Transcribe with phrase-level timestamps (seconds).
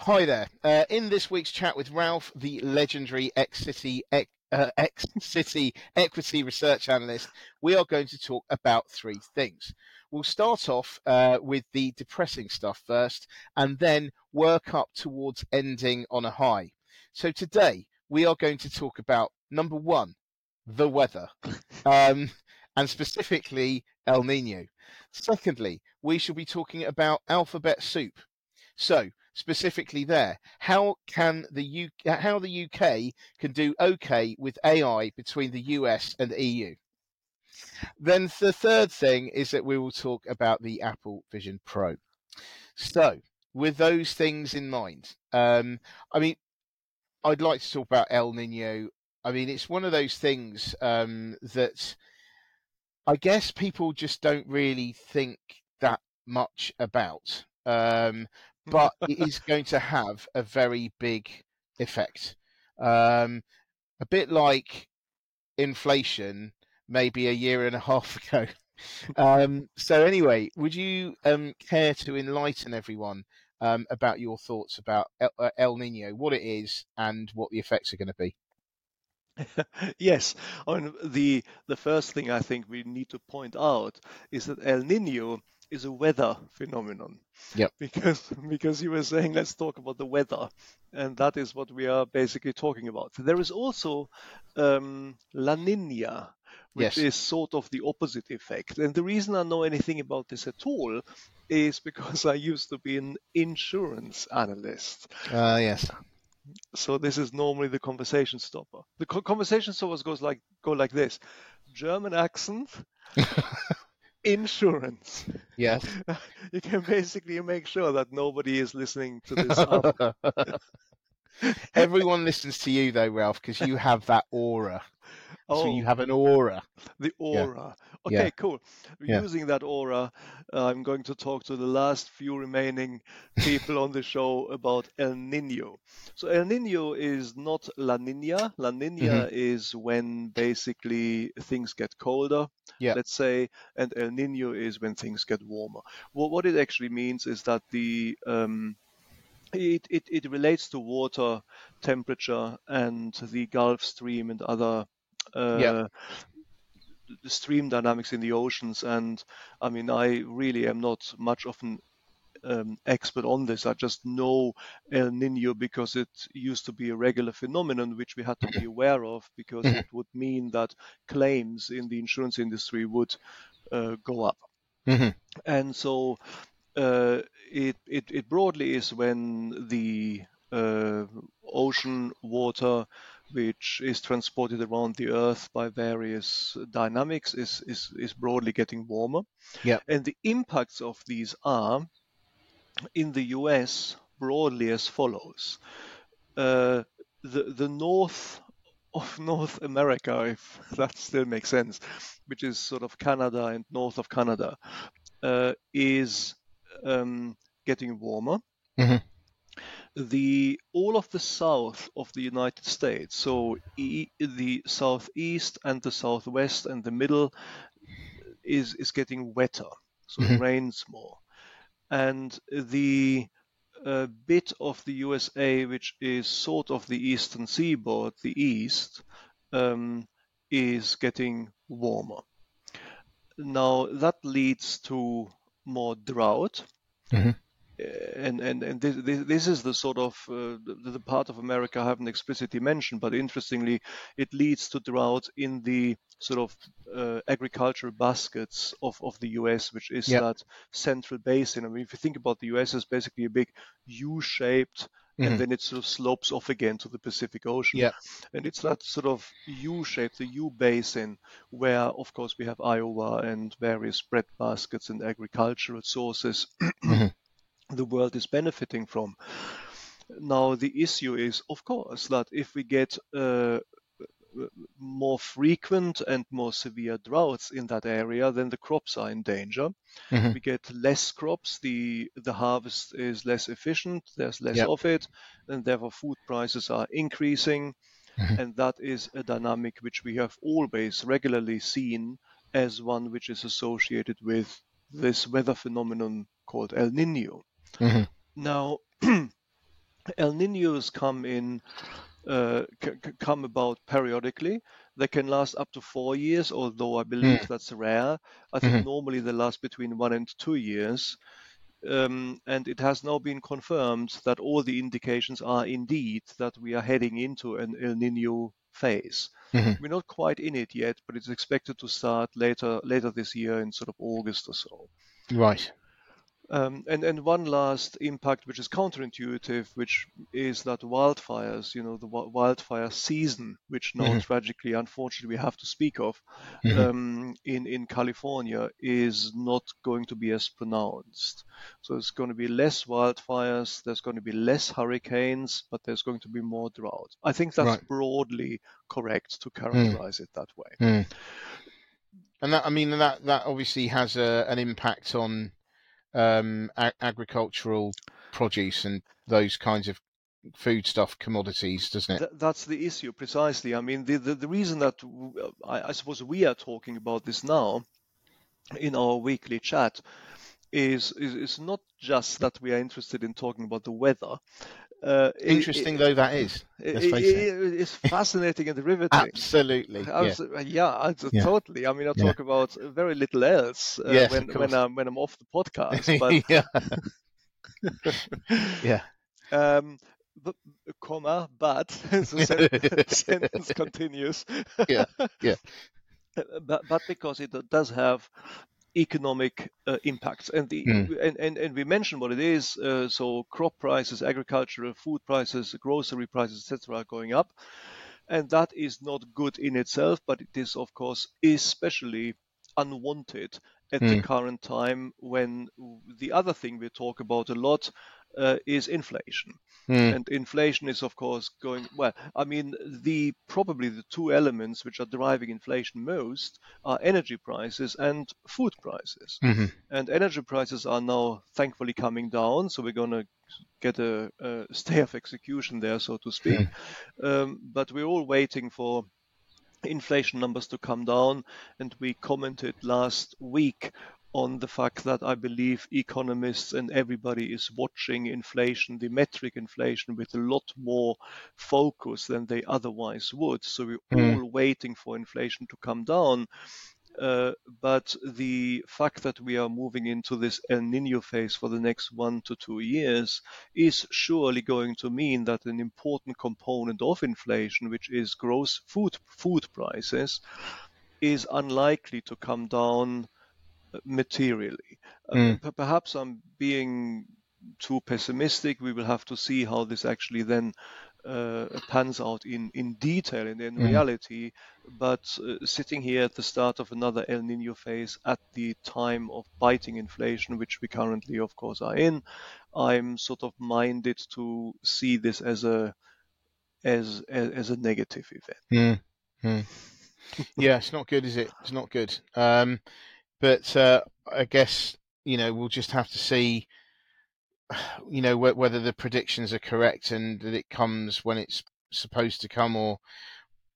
[0.00, 0.48] Hi there.
[0.62, 6.42] Uh, in this week's chat with Ralph, the legendary ex City uh, ex City equity
[6.42, 7.28] research analyst,
[7.62, 9.72] we are going to talk about three things.
[10.10, 16.04] We'll start off uh, with the depressing stuff first, and then work up towards ending
[16.10, 16.72] on a high.
[17.14, 20.14] So today we are going to talk about number one,
[20.66, 21.28] the weather,
[21.86, 22.30] um,
[22.76, 24.66] and specifically El Nino.
[25.10, 28.20] Secondly, we shall be talking about alphabet soup.
[28.76, 35.12] So specifically there, how can the U- how the UK can do okay with AI
[35.14, 36.74] between the US and the EU?
[38.00, 41.96] Then the third thing is that we will talk about the Apple Vision Pro.
[42.76, 43.20] So
[43.52, 45.80] with those things in mind, um,
[46.12, 46.36] I mean,
[47.22, 48.88] I'd like to talk about El Nino.
[49.22, 51.94] I mean, it's one of those things um, that
[53.06, 55.38] I guess people just don't really think
[55.80, 57.44] that much about.
[57.66, 58.28] Um,
[58.66, 61.28] but it is going to have a very big
[61.78, 62.36] effect.
[62.78, 63.42] Um,
[64.00, 64.88] a bit like
[65.58, 66.52] inflation,
[66.88, 68.46] maybe a year and a half ago.
[69.16, 73.24] Um, so, anyway, would you um, care to enlighten everyone
[73.60, 77.58] um, about your thoughts about El, uh, El Nino, what it is, and what the
[77.58, 78.36] effects are going to be?
[79.98, 80.34] yes,
[80.66, 83.98] I mean, the the first thing I think we need to point out
[84.30, 87.20] is that El Nino is a weather phenomenon.
[87.54, 87.72] Yep.
[87.80, 90.48] Because because you were saying let's talk about the weather,
[90.92, 93.12] and that is what we are basically talking about.
[93.18, 94.08] There is also
[94.56, 96.32] um, La Nina,
[96.74, 96.98] which Yes.
[96.98, 98.78] is sort of the opposite effect.
[98.78, 101.00] And the reason I know anything about this at all
[101.48, 105.08] is because I used to be an insurance analyst.
[105.30, 105.90] Uh, yes.
[106.76, 108.82] So this is normally the conversation stopper.
[108.98, 111.18] The co- conversation stopper goes like go like this:
[111.72, 112.70] German accent,
[114.26, 115.26] insurance.
[115.56, 115.84] Yes.
[116.52, 119.58] you can basically make sure that nobody is listening to this.
[121.74, 124.82] Everyone listens to you though, Ralph, because you have that aura.
[125.52, 126.62] So oh, you have an aura.
[126.98, 127.74] the aura.
[128.06, 128.30] Okay, Yeah.
[128.30, 128.60] cool.
[129.06, 129.22] Yeah.
[129.22, 130.12] Using that aura,
[130.52, 133.00] I'm going to talk to the last few remaining
[133.42, 135.78] people on the show about El Nino.
[136.14, 138.52] So El Nino is not La Nina.
[138.58, 139.28] La Nina Mm-hmm.
[139.30, 142.46] is when basically things get colder,
[142.78, 142.94] Yeah.
[142.94, 145.80] let's say, and El Nino is when things get warmer.
[146.14, 148.76] Well, what it actually means is that the um,
[149.52, 151.40] it, it, it relates to water
[151.82, 154.86] temperature and the Gulf Stream and other
[155.36, 155.74] uh, Yeah.
[157.22, 158.82] the stream dynamics in the oceans.
[158.84, 159.22] And
[159.60, 161.78] I mean, I really am not much of an
[162.44, 163.66] um, expert on this.
[163.66, 164.52] I just know
[164.92, 168.64] El Nino because it used to be a regular phenomenon which we had to be
[168.64, 169.80] aware of because Mhm.
[169.80, 170.74] it would mean that
[171.08, 173.14] claims in the insurance industry would
[173.72, 174.38] uh, go up
[174.86, 175.14] Mhm.
[175.44, 176.16] and so
[176.76, 177.20] uh,
[177.50, 181.04] it, it it broadly is when the uh,
[181.52, 182.86] ocean water
[183.32, 189.22] which is transported around the earth by various dynamics is is, is broadly getting warmer
[189.62, 189.84] Yep.
[189.88, 191.88] and the impacts of these are
[192.94, 195.58] in the US broadly as follows
[196.36, 196.84] uh,
[197.22, 198.40] the the north
[198.94, 201.80] of North America, if that still makes sense,
[202.26, 204.56] which is sort of Canada and north of Canada,
[205.22, 206.36] uh, is
[206.84, 208.38] um, getting warmer.
[208.78, 209.02] Mhm.
[209.96, 215.90] The all of the south of the United States, so e- the southeast and the
[215.90, 217.34] southwest and the middle,
[218.44, 219.68] is is getting wetter,
[220.06, 220.38] so it Mhm.
[220.38, 221.18] rains more,
[221.90, 223.26] and the
[223.86, 229.02] uh, bit of the USA which is sort of the eastern seaboard, the east,
[229.52, 230.06] um,
[230.50, 232.22] is getting warmer.
[233.38, 235.32] Now that leads to
[235.64, 236.66] more drought.
[237.12, 237.36] Mhm.
[237.78, 241.38] And, and, and this, this, this is the sort of uh, the, the part of
[241.38, 243.82] America I haven't explicitly mentioned, but interestingly,
[244.16, 246.56] it leads to drought in the sort of
[246.94, 250.22] uh, agricultural baskets of, of the US, which is Yep.
[250.22, 250.42] that
[250.72, 251.64] central basin.
[251.64, 253.48] I mean, if you think about the US as basically a big
[253.86, 254.88] U-shaped,
[255.18, 257.80] and then it sort of slopes off again to the Pacific Ocean.
[257.80, 257.94] Yep.
[258.34, 261.16] And it's that sort of U-shape, the U basin,
[261.50, 266.46] where of course we have Iowa and various bread baskets and agricultural sources
[266.84, 267.12] Mhm.
[267.70, 269.14] The world is benefiting from.
[270.08, 273.60] Now the issue is, of course, that if we get uh,
[274.78, 279.70] more frequent and more severe droughts in that area, then the crops are in danger.
[280.10, 280.34] Mhm.
[280.34, 284.64] We get less crops, the the harvest is less efficient, there's less Yep.
[284.64, 285.06] of it,
[285.48, 287.74] and therefore food prices are increasing.
[288.18, 288.36] Mhm.
[288.36, 292.18] And that is a dynamic which we have always regularly seen
[292.54, 294.60] as one which is associated with
[294.92, 297.44] this weather phenomenon called El Nino.
[297.80, 298.06] Mhm.
[298.36, 298.78] Now,
[300.18, 301.60] El Ninos come in
[302.28, 304.60] uh, c- c- come about periodically.
[304.96, 307.48] They can last up to four years, although I believe Mm.
[307.48, 308.18] that's rare.
[308.52, 308.84] I think Mhm.
[308.84, 311.16] normally they last between one and two years.
[311.88, 316.74] Um, and it has now been confirmed that all the indications are indeed that we
[316.74, 319.30] are heading into an El Nino phase.
[319.52, 319.76] Mhm.
[319.78, 323.60] We're not quite in it yet, but it's expected to start later later this year
[323.60, 324.88] in sort of August or so.
[325.32, 325.72] Right.
[326.50, 331.96] Um, and and one last impact, which is counterintuitive, which is that wildfires, you know,
[331.96, 334.20] the wildfire season, which now Mhm.
[334.20, 336.20] tragically, unfortunately, we have to speak of
[336.64, 336.86] Mhm.
[336.88, 341.44] um, in in California, is not going to be as pronounced.
[341.82, 343.82] So it's going to be less wildfires.
[343.82, 347.16] There's going to be less hurricanes, but there's going to be more drought.
[347.24, 347.82] I think that's Right.
[347.88, 350.70] broadly correct to characterize it that way.
[350.80, 351.06] Mm.
[352.40, 355.52] And that, I mean, that that obviously has a, an impact on
[356.16, 357.92] um, a- agricultural
[358.32, 360.00] produce and those kinds of
[360.54, 362.18] foodstuff commodities, doesn't it?
[362.18, 363.74] Th- that's the issue precisely.
[363.74, 367.24] I mean, the the, the reason that w- I, I suppose we are talking about
[367.24, 367.84] this now
[368.78, 370.00] in our weekly chat
[370.72, 374.36] is is, is not just that we are interested in talking about the weather.
[375.02, 376.64] Uh, Interesting it- though that is.
[376.80, 377.12] it- it.
[377.14, 379.08] it- it's fascinating and riveting.
[379.12, 380.02] Absolutely.
[380.02, 380.34] Yeah.
[380.62, 381.42] Yeah, it's- Yeah.
[381.44, 381.86] totally.
[381.86, 382.24] I mean, I Yeah.
[382.24, 384.74] talk about very little else uh, Yes, when when.
[384.74, 386.18] I'm when I'm off the podcast.
[386.20, 386.64] But yeah.
[388.82, 389.00] yeah.
[389.52, 389.98] um,
[390.42, 390.54] but,
[391.00, 394.44] comma, but the sen- sentence continues.
[394.88, 395.04] Yeah,
[395.42, 395.56] yeah.
[396.34, 398.28] But, but because it does have
[398.96, 401.10] economic uh, impacts, and the Mm.
[401.22, 402.76] and, and and we mentioned what it is.
[402.76, 407.52] Uh, so crop prices, agricultural food prices, grocery prices, etc., are going up,
[408.28, 410.20] and that is not good in itself.
[410.26, 412.34] But it is, of course, especially
[412.76, 413.58] unwanted
[413.92, 414.20] at the Mm.
[414.20, 415.68] current time when
[416.18, 417.90] the other thing we talk about a lot
[418.36, 419.52] uh, is inflation.
[419.88, 420.16] Mm.
[420.16, 422.12] And inflation is, of course, going well.
[422.34, 427.94] I mean, the probably the two elements which are driving inflation most are energy prices
[427.98, 429.38] and food prices.
[429.42, 429.72] Mhm.
[429.90, 433.26] And energy prices are now thankfully coming down, so we're going to
[433.80, 436.66] get a, a stay of execution there, so to speak.
[437.22, 439.04] Um, but we're all waiting for
[439.84, 441.44] inflation numbers to come down,
[441.78, 443.92] and we commented last week
[444.42, 450.16] on the fact that I believe economists and everybody is watching inflation, the metric inflation,
[450.16, 451.16] with a lot more
[451.56, 453.64] focus than they otherwise would.
[453.64, 454.38] So we're Mm.
[454.38, 456.46] all waiting for inflation to come down.
[457.18, 461.80] Uh, but the fact that we are moving into this El Nino phase for the
[461.80, 463.40] next one to two years
[463.74, 469.16] is surely going to mean that an important component of inflation, which is gross food
[469.26, 470.40] food prices,
[471.20, 473.26] is unlikely to come down
[474.04, 474.98] materially.
[475.28, 475.62] Uh, Mm.
[475.62, 477.26] p- perhaps I'm being
[477.78, 478.80] too pessimistic.
[478.80, 480.72] We will have to see how this actually then
[481.24, 483.86] uh, pans out in, in detail and in Mm.
[483.88, 484.52] reality.
[484.88, 489.30] But uh, sitting here at the start of another El Nino phase at the time
[489.32, 492.22] of biting inflation, which we currently, of course, are in,
[492.74, 495.94] I'm sort of minded to see this as a
[496.84, 498.60] as as, as a negative event.
[498.72, 499.00] Mm.
[499.42, 499.64] Mm.
[500.56, 501.50] yeah, it's not good, is it?
[501.62, 502.16] It's not good.
[502.34, 502.80] Um,
[503.40, 504.02] but uh,
[504.32, 506.66] I guess you know we'll just have to see,
[508.10, 512.40] you know, wh- whether the predictions are correct and that it comes when it's supposed
[512.42, 512.98] to come, or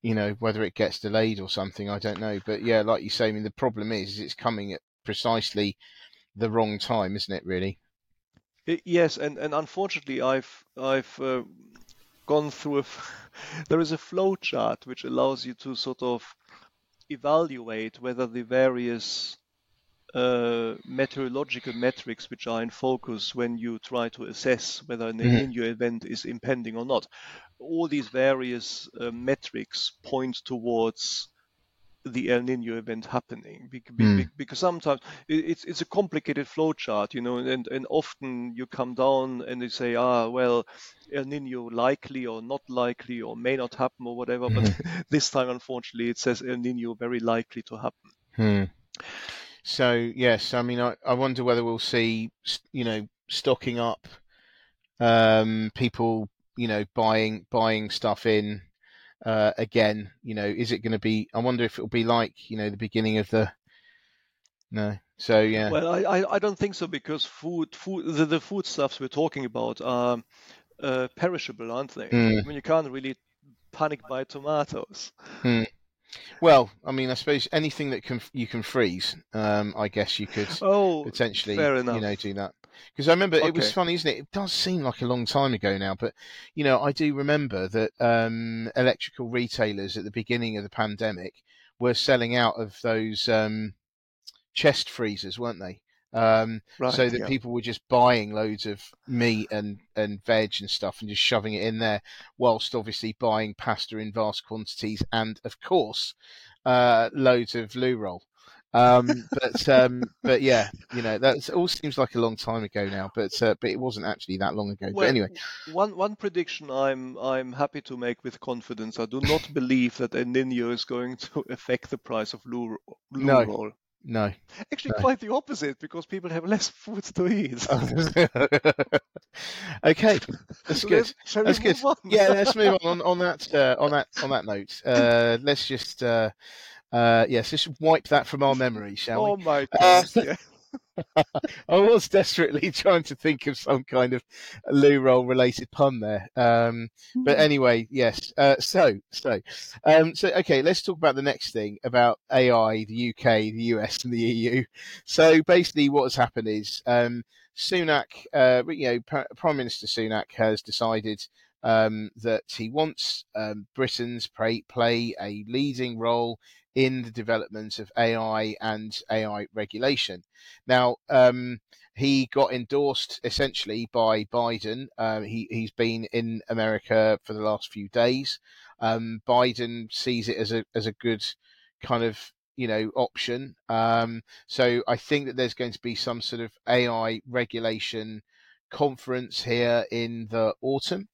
[0.02, 1.88] you know whether it gets delayed or something.
[1.90, 2.40] I don't know.
[2.44, 5.76] But yeah, like you say, I mean the problem is, is it's coming at precisely
[6.36, 7.44] the wrong time, isn't it?
[7.44, 7.78] Really?
[8.68, 11.42] I- Yes, and, and unfortunately, I've I've uh,
[12.26, 12.80] gone through a.
[12.80, 13.30] F-
[13.68, 16.34] there is a flow chart which allows you to sort of
[17.10, 19.36] evaluate whether the various
[20.14, 25.28] uh, meteorological metrics which are in focus when you try to assess whether an El
[25.28, 25.32] Mhm.
[25.32, 27.06] Nino event is impending or not.
[27.58, 31.28] All these various uh, metrics point towards
[32.04, 33.82] the El Nino event happening be-
[34.14, 38.54] be- because sometimes it- it's it's a complicated flow chart, you know, and and often
[38.56, 40.66] you come down and they say, ah, well,
[41.12, 44.70] El Nino likely or not likely or may not happen or whatever, but
[45.10, 48.10] this time, unfortunately, it says El Nino very likely to happen.
[48.36, 48.64] Hmm.
[49.62, 52.30] So yes, I mean, I, I wonder whether we'll see,
[52.72, 54.06] you know, stocking up,
[54.98, 58.62] um, people, you know, buying buying stuff in,
[59.24, 60.10] uh, again.
[60.22, 61.28] You know, is it going to be?
[61.34, 63.52] I wonder if it'll be like, you know, the beginning of the.
[64.70, 64.96] No.
[65.18, 65.70] So yeah.
[65.70, 69.82] Well, I, I, don't think so because food food the, the foodstuffs we're talking about
[69.82, 70.22] are
[70.82, 72.08] uh, perishable, aren't they?
[72.08, 72.42] Mm.
[72.42, 73.16] I mean, you can't really
[73.70, 75.12] panic buy tomatoes.
[76.40, 80.26] Well, I mean, I suppose anything that can you can freeze, um, I guess you
[80.26, 82.54] could Oh, potentially, you know, do that.
[82.92, 84.18] because I remember it was funny, isn't it?
[84.18, 86.14] It does seem like a long time ago now, but
[86.54, 91.34] you know, I do remember that um, electrical retailers at the beginning of the pandemic
[91.78, 93.74] were selling out of those um,
[94.54, 95.80] chest freezers, weren't they?
[96.12, 96.92] Um, Right.
[96.92, 97.26] so that yeah.
[97.26, 101.54] people were just buying loads of meat and, and veg and stuff and just shoving
[101.54, 102.02] it in there,
[102.36, 106.14] whilst obviously buying pasta in vast quantities and, of course,
[106.64, 108.22] uh, loads of loo roll.
[108.72, 112.86] Um, but um, but yeah, you know that all seems like a long time ago
[112.86, 114.86] now, but uh, but it wasn't actually that long ago.
[114.92, 115.28] Well, but anyway,
[115.72, 119.00] one one prediction I'm I'm happy to make with confidence.
[119.00, 122.76] I do not believe that El Nino is going to affect the price of loo,
[123.10, 123.44] loo No.
[123.44, 123.72] roll.
[124.04, 124.32] No.
[124.72, 125.00] Actually, No.
[125.00, 127.66] quite the opposite because people have less food to eat.
[129.84, 130.18] okay,
[130.66, 131.12] that's good.
[131.24, 131.84] Shall That's we good.
[131.84, 131.94] on?
[132.04, 134.82] yeah, let's move on on, on that uh, on that on that note.
[134.84, 136.30] Uh, let's just uh,
[136.92, 139.30] uh, yes, just wipe that from our memory, shall we?
[139.30, 140.08] Oh my Uh, god.
[140.14, 140.36] yeah.
[141.68, 144.22] I was desperately trying to think of some kind of
[144.70, 146.28] loo roll related pun there.
[146.36, 148.32] Um, but anyway, yes.
[148.36, 149.40] Uh, so, so,
[149.84, 154.04] um, so, okay, let's talk about the next thing about AI, the UK, the US,
[154.04, 154.64] and the EU.
[155.04, 157.24] So, basically, what has happened is um,
[157.56, 161.26] Sunak, uh, you know, Prime Minister Sunak has decided
[161.62, 166.38] um, that he wants um, Britain's play, play a leading role
[166.74, 170.22] in the development of AI and AI regulation.
[170.66, 171.60] Now, um,
[171.94, 174.86] he got endorsed essentially by Biden.
[174.96, 178.38] Um, he, he's been in America for the last few days.
[178.80, 181.24] Um, Biden sees it as a as a good
[181.82, 183.56] kind of you know option.
[183.68, 188.22] Um, so I think that there's going to be some sort of AI regulation
[188.70, 191.08] conference here in the autumn.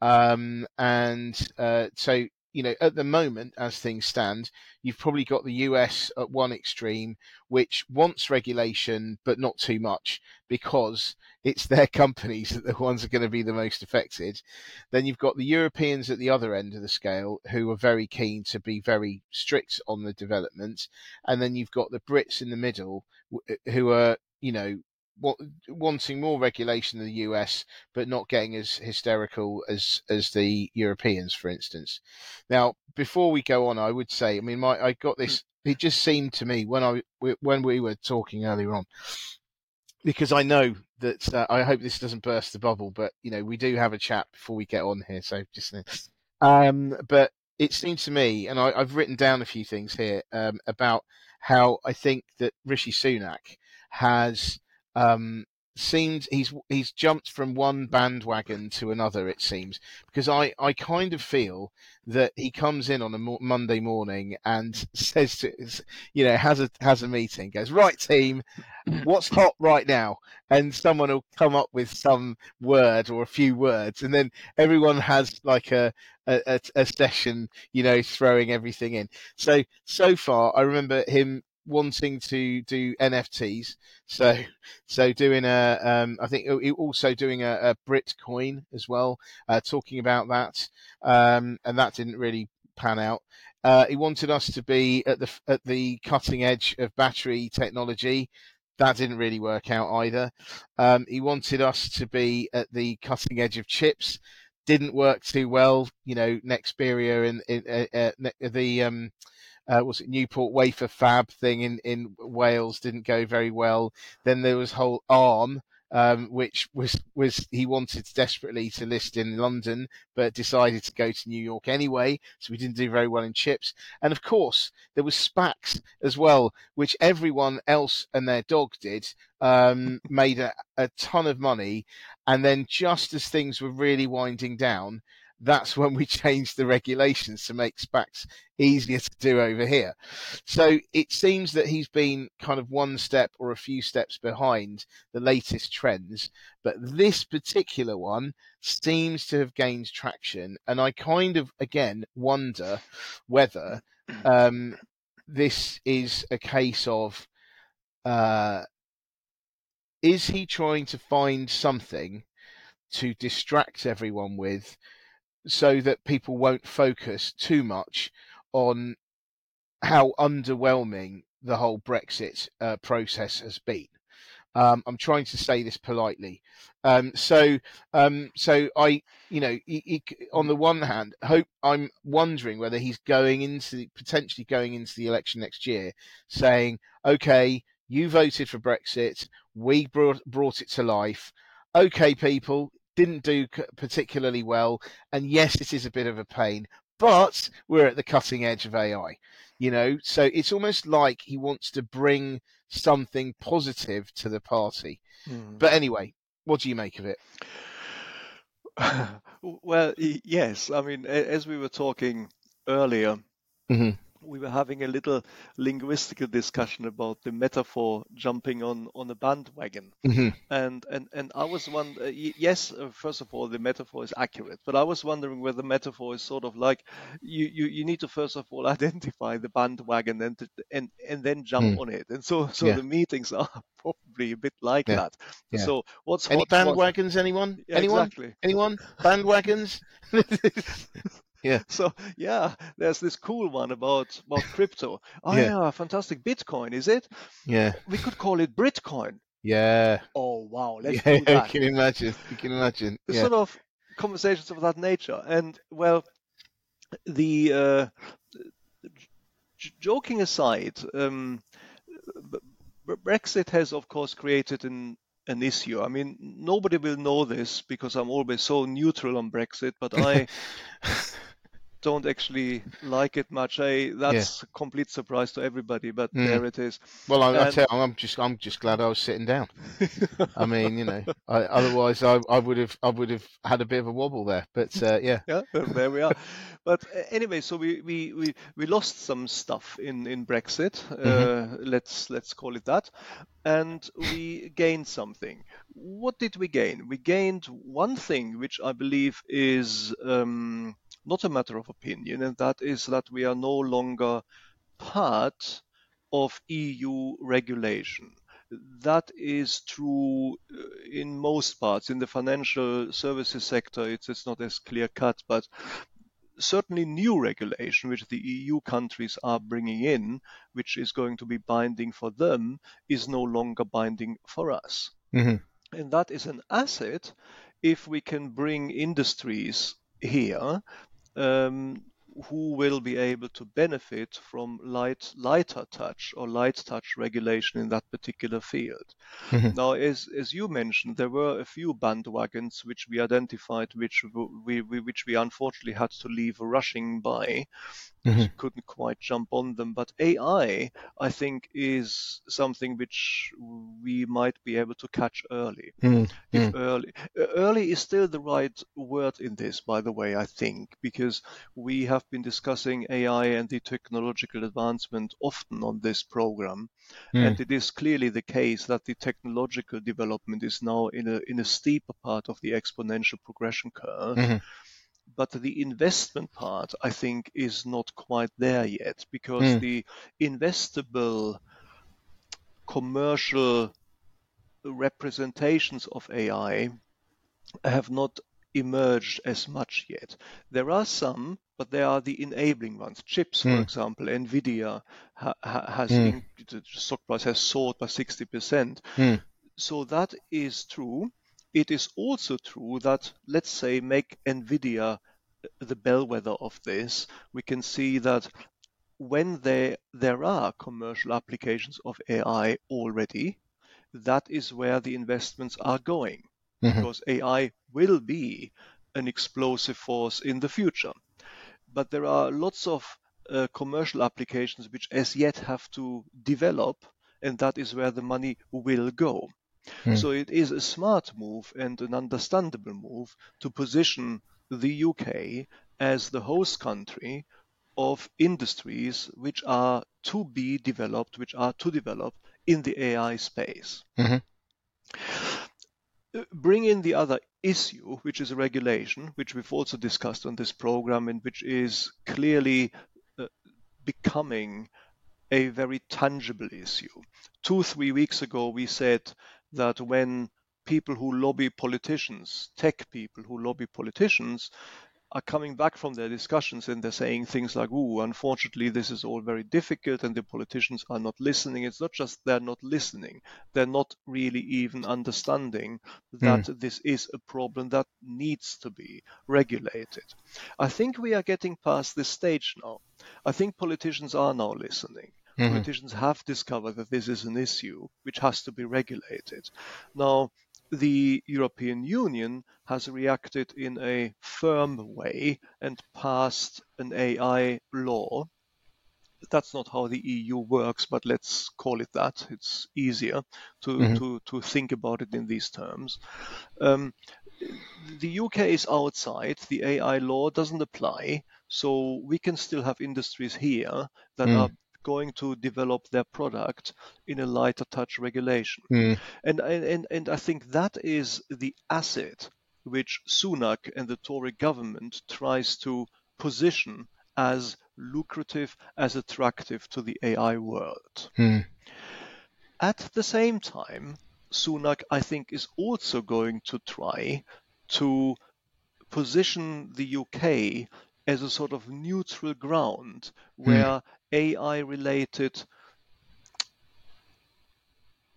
[0.00, 4.50] Um, and uh, so you know at the moment, as things stand,
[4.82, 7.16] you've probably got the US at one extreme,
[7.48, 13.08] which wants regulation but not too much because it's their companies that the ones that
[13.08, 14.40] are going to be the most affected.
[14.90, 18.06] Then you've got the Europeans at the other end of the scale who are very
[18.06, 20.88] keen to be very strict on the development,
[21.26, 23.04] and then you've got the Brits in the middle
[23.66, 24.78] who are you know
[25.20, 25.34] wa-
[25.68, 31.34] wanting more regulation in the US, but not getting as hysterical as as the Europeans,
[31.34, 32.00] for instance.
[32.50, 35.44] Now, before we go on, I would say, I mean, my I got this.
[35.64, 37.02] It just seemed to me when I
[37.40, 38.84] when we were talking earlier on,
[40.04, 43.42] because I know that uh, I hope this doesn't burst the bubble, but you know
[43.42, 45.74] we do have a chat before we get on here, so just
[46.40, 50.22] um, but it seemed to me, and I, I've written down a few things here
[50.32, 51.04] um, about
[51.40, 53.56] how I think that Rishi Sunak
[53.90, 54.58] has
[54.96, 55.44] um,
[55.76, 59.28] seemed he's he's jumped from one bandwagon to another.
[59.28, 61.70] It seems because I I kind of feel
[62.06, 65.52] that he comes in on a mo- Monday morning and says to
[66.14, 68.42] you know has a has a meeting, goes right team,
[69.04, 70.16] what's hot right now,
[70.50, 74.98] and someone will come up with some word or a few words, and then everyone
[74.98, 75.92] has like a
[76.26, 79.08] a, a, a session, you know, throwing everything in.
[79.36, 83.76] So so far, I remember him wanting to do NFTs.
[84.06, 84.36] So
[84.86, 89.18] so doing a, um, I think also doing a, a Brit coin as well,
[89.48, 90.68] uh, talking about that,
[91.02, 93.22] um, and that didn't really pan out.
[93.64, 98.30] Uh, he wanted us to be at the at the cutting edge of battery technology.
[98.78, 100.30] That didn't really work out either.
[100.78, 104.18] Um, he wanted us to be at the cutting edge of chips.
[104.66, 105.88] Didn't work too well.
[106.04, 109.10] You know, Nexperia and uh, uh, the um,
[109.68, 113.92] uh, was it Newport wafer fab thing in, in Wales didn't go very well.
[114.24, 119.36] Then there was whole ARM, um, which was was he wanted desperately to list in
[119.36, 122.18] London, but decided to go to New York anyway.
[122.38, 123.72] So we didn't do very well in chips.
[124.02, 129.12] And of course, there was SPACs as well, which everyone else and their dog did.
[129.40, 131.86] Um, made a, a ton of money,
[132.26, 135.02] and then just as things were really winding down,
[135.40, 138.26] that's when we changed the regulations to make SPACs
[138.58, 139.94] easier to do over here.
[140.44, 144.86] So it seems that he's been kind of one step or a few steps behind
[145.12, 146.30] the latest trends,
[146.64, 150.56] but this particular one seems to have gained traction.
[150.66, 152.80] And I kind of, again, wonder
[153.26, 153.82] whether
[154.24, 154.76] um,
[155.28, 157.26] this is a case of
[158.04, 158.62] uh,
[160.00, 162.22] is he trying to find something
[162.92, 164.76] to distract everyone with
[165.46, 168.10] so that people won't focus too much
[168.52, 168.96] on
[169.82, 173.88] how underwhelming the whole Brexit uh, process has been.
[174.54, 176.40] Um, I'm trying to say this politely.
[176.82, 177.58] Um, so,
[177.92, 182.78] um, so I, you know, he, he, on the one hand, hope I'm wondering whether
[182.78, 185.92] he's going into potentially going into the election next year,
[186.28, 189.28] saying, "Okay, you voted for Brexit.
[189.54, 191.32] We brought brought it to life.
[191.74, 194.80] Okay, people didn't do particularly well,
[195.12, 196.66] and yes, it is a bit of a pain,
[196.98, 199.16] but we're at the cutting edge of AI.
[199.58, 205.00] You know, so it's almost like he wants to bring something positive to the party.
[205.28, 205.58] Mm.
[205.58, 206.12] But anyway,
[206.44, 207.18] what do you make of it?
[209.42, 210.70] well, yes.
[210.70, 212.28] I mean, as we were talking
[212.68, 213.16] earlier,
[213.70, 213.90] mm-hmm
[214.26, 215.22] we were having a little
[215.56, 220.28] linguistic discussion about the metaphor jumping on on a bandwagon, mm-hmm.
[220.50, 221.96] and and and I was one.
[222.00, 225.56] Uh, yes, uh, first of all, the metaphor is accurate, but I was wondering whether
[225.56, 226.84] the metaphor is sort of like
[227.20, 231.22] you you, you need to first of all identify the bandwagon and to, and and
[231.22, 231.80] then jump mm.
[231.80, 232.76] on it, and so so yeah.
[232.76, 234.96] the meetings are probably a bit like yeah.
[234.96, 235.16] that.
[235.50, 235.60] Yeah.
[235.60, 237.14] So what's any what, bandwagons?
[237.14, 237.16] What?
[237.16, 237.64] Anyone?
[237.68, 238.06] anyone?
[238.06, 238.34] Exactly.
[238.42, 238.78] Anyone?
[239.00, 239.80] Bandwagons?
[241.46, 241.62] Yeah.
[241.68, 245.00] So yeah, there's this cool one about about crypto.
[245.22, 245.60] Oh yeah.
[245.60, 246.24] yeah, fantastic.
[246.24, 247.08] Bitcoin, is it?
[247.44, 247.72] Yeah.
[247.88, 249.18] We could call it Britcoin.
[249.42, 250.00] Yeah.
[250.14, 251.44] Oh wow, let's yeah, do that.
[251.54, 252.14] You can imagine.
[252.30, 252.98] You can imagine.
[253.08, 253.20] Yeah.
[253.20, 253.58] sort of
[253.96, 255.22] conversations of that nature.
[255.26, 256.04] And well,
[257.06, 257.86] the uh,
[259.58, 261.40] j- joking aside, um,
[262.86, 264.96] Brexit has of course created an
[265.28, 265.82] an issue.
[265.82, 270.26] I mean, nobody will know this because I'm always so neutral on Brexit, but I
[271.86, 273.60] don't actually like it much.
[273.60, 274.48] I, that's yeah.
[274.48, 276.26] a complete surprise to everybody, but mm.
[276.26, 276.80] there it is.
[277.06, 277.38] Well, I, and...
[277.38, 279.46] I tell you, I'm just I'm just glad I was sitting down.
[280.36, 283.64] I mean, you know, I, otherwise I, I would have I would have had a
[283.64, 284.48] bit of a wobble there.
[284.52, 286.12] But uh, yeah, yeah, there we are.
[286.64, 290.82] but uh, anyway, so we, we, we, we lost some stuff in in Brexit.
[290.90, 291.06] Mm-hmm.
[291.06, 292.90] Uh, let's let's call it that,
[293.44, 295.44] and we gained something.
[295.74, 296.88] What did we gain?
[296.88, 299.94] We gained one thing, which I believe is.
[300.04, 300.74] Um,
[301.06, 304.22] not a matter of opinion, and that is that we are no longer
[304.78, 305.62] part
[306.12, 308.12] of EU regulation.
[308.80, 311.90] That is true uh, in most parts.
[311.90, 315.48] In the financial services sector, it's, it's not as clear cut, but
[316.38, 320.20] certainly new regulation which the EU countries are bringing in,
[320.52, 324.90] which is going to be binding for them, is no longer binding for us.
[325.14, 325.36] Mm-hmm.
[325.78, 327.12] And that is an asset
[327.62, 330.62] if we can bring industries here
[331.16, 331.82] um,
[332.24, 337.68] who will be able to benefit from light, lighter touch or light touch regulation in
[337.68, 338.94] that particular field.
[339.30, 339.54] Mm-hmm.
[339.54, 344.02] Now, as, as you mentioned, there were a few bandwagons which we identified, which
[344.44, 347.46] we, we which we unfortunately had to leave rushing by
[348.06, 348.36] mm-hmm.
[348.36, 349.72] couldn't quite jump on them.
[349.72, 353.32] But AI, I think, is something which
[353.82, 355.72] we might be able to catch early.
[355.82, 356.04] Mm-hmm.
[356.32, 360.74] If early, early is still the right word in this, by the way, I think,
[360.82, 361.22] because
[361.54, 366.68] we have been discussing AI and the technological advancement often on this program,
[367.14, 367.26] mm.
[367.26, 371.40] and it is clearly the case that the technological development is now in a in
[371.40, 374.16] a steeper part of the exponential progression curve.
[374.16, 374.36] Mm-hmm
[375.14, 379.60] but the investment part, I think, is not quite there yet because mm.
[379.60, 379.84] the
[380.20, 381.38] investable
[382.66, 383.72] commercial
[384.64, 386.70] representations of AI
[387.64, 388.18] have not
[388.54, 390.16] emerged as much yet.
[390.50, 393.02] There are some, but they are the enabling ones.
[393.04, 393.62] Chips, for mm.
[393.62, 394.82] example, Nvidia
[395.14, 396.22] ha- has mm.
[396.48, 398.80] the stock price has soared by 60%.
[398.96, 399.22] Mm.
[399.56, 401.10] So that is true.
[401.56, 404.98] It is also true that, let's say, make NVIDIA
[405.58, 408.28] the bellwether of this, we can see that
[408.98, 413.38] when there, there are commercial applications of AI already,
[413.94, 416.24] that is where the investments are going.
[416.62, 416.78] Mm-hmm.
[416.78, 418.52] Because AI will be
[418.94, 420.92] an explosive force in the future.
[421.72, 422.98] But there are lots of
[423.30, 426.84] uh, commercial applications which as yet have to develop,
[427.22, 429.30] and that is where the money will go.
[429.84, 429.98] Mm.
[429.98, 435.46] So it is a smart move and an understandable move to position the UK
[435.80, 437.26] as the host country
[437.76, 442.14] of industries which are to be developed, which are to develop
[442.46, 443.84] in the AI space.
[443.98, 444.16] Mm-hmm.
[446.18, 450.36] Uh, bring in the other issue, which is a regulation, which we've also discussed on
[450.36, 452.72] this program, and which is clearly
[453.18, 453.26] uh,
[453.84, 454.68] becoming
[455.30, 457.02] a very tangible issue.
[457.42, 459.02] Two, three weeks ago, we said
[459.52, 460.30] that when
[460.64, 464.50] people who lobby politicians, tech people who lobby politicians,
[465.12, 469.04] are coming back from their discussions and they're saying things like, "Ooh, unfortunately, this is
[469.04, 473.22] all very difficult, and the politicians are not listening." It's not just they're not listening;
[473.52, 475.78] they're not really even understanding
[476.12, 476.60] that mm.
[476.60, 480.04] this is a problem that needs to be regulated.
[480.58, 482.80] I think we are getting past this stage now.
[483.24, 485.12] I think politicians are now listening.
[485.38, 485.52] Mm-hmm.
[485.52, 489.48] politicians have discovered that this is an issue which has to be regulated.
[489.94, 490.30] Now,
[490.72, 498.28] the European Union has reacted in a firm way and passed an AI law.
[499.30, 502.26] That's not how the EU works, but let's call it that.
[502.30, 503.22] It's easier
[503.62, 503.94] to, mm-hmm.
[503.96, 505.98] to, to think about it in these terms.
[506.60, 506.92] Um,
[508.00, 513.34] the UK is outside, the AI law doesn't apply, so we can still have industries
[513.34, 514.36] here that mm.
[514.38, 514.50] are
[514.86, 516.72] going to develop their product
[517.08, 518.62] in a lighter touch regulation.
[518.72, 518.98] Mm.
[519.24, 522.30] And, and, and I think that is the asset
[522.62, 525.86] which Sunak and the Tory government tries to
[526.18, 531.10] position as lucrative, as attractive to the AI world.
[531.18, 531.44] Mm.
[532.60, 533.96] At the same time,
[534.30, 537.24] Sunak, I think, is also going to try
[537.78, 538.14] to
[538.90, 540.68] position the UK
[541.06, 543.50] as a sort of neutral ground hmm.
[543.50, 543.82] where mm.
[544.12, 545.42] AI related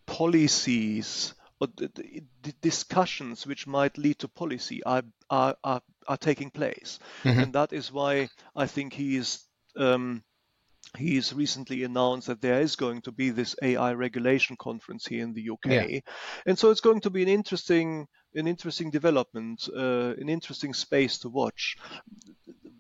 [0.06, 6.50] policies or the, the discussions which might lead to policy are, are, are, are taking
[6.50, 7.00] place.
[7.24, 7.40] Mm-hmm.
[7.40, 9.44] And that is why I think he is.
[9.76, 10.24] Um,
[10.98, 15.34] he's recently announced that there is going to be this AI regulation conference here in
[15.34, 16.00] the UK, yeah.
[16.48, 21.20] and so it's going to be an interesting, an interesting development, uh, an interesting space
[21.20, 21.78] to watch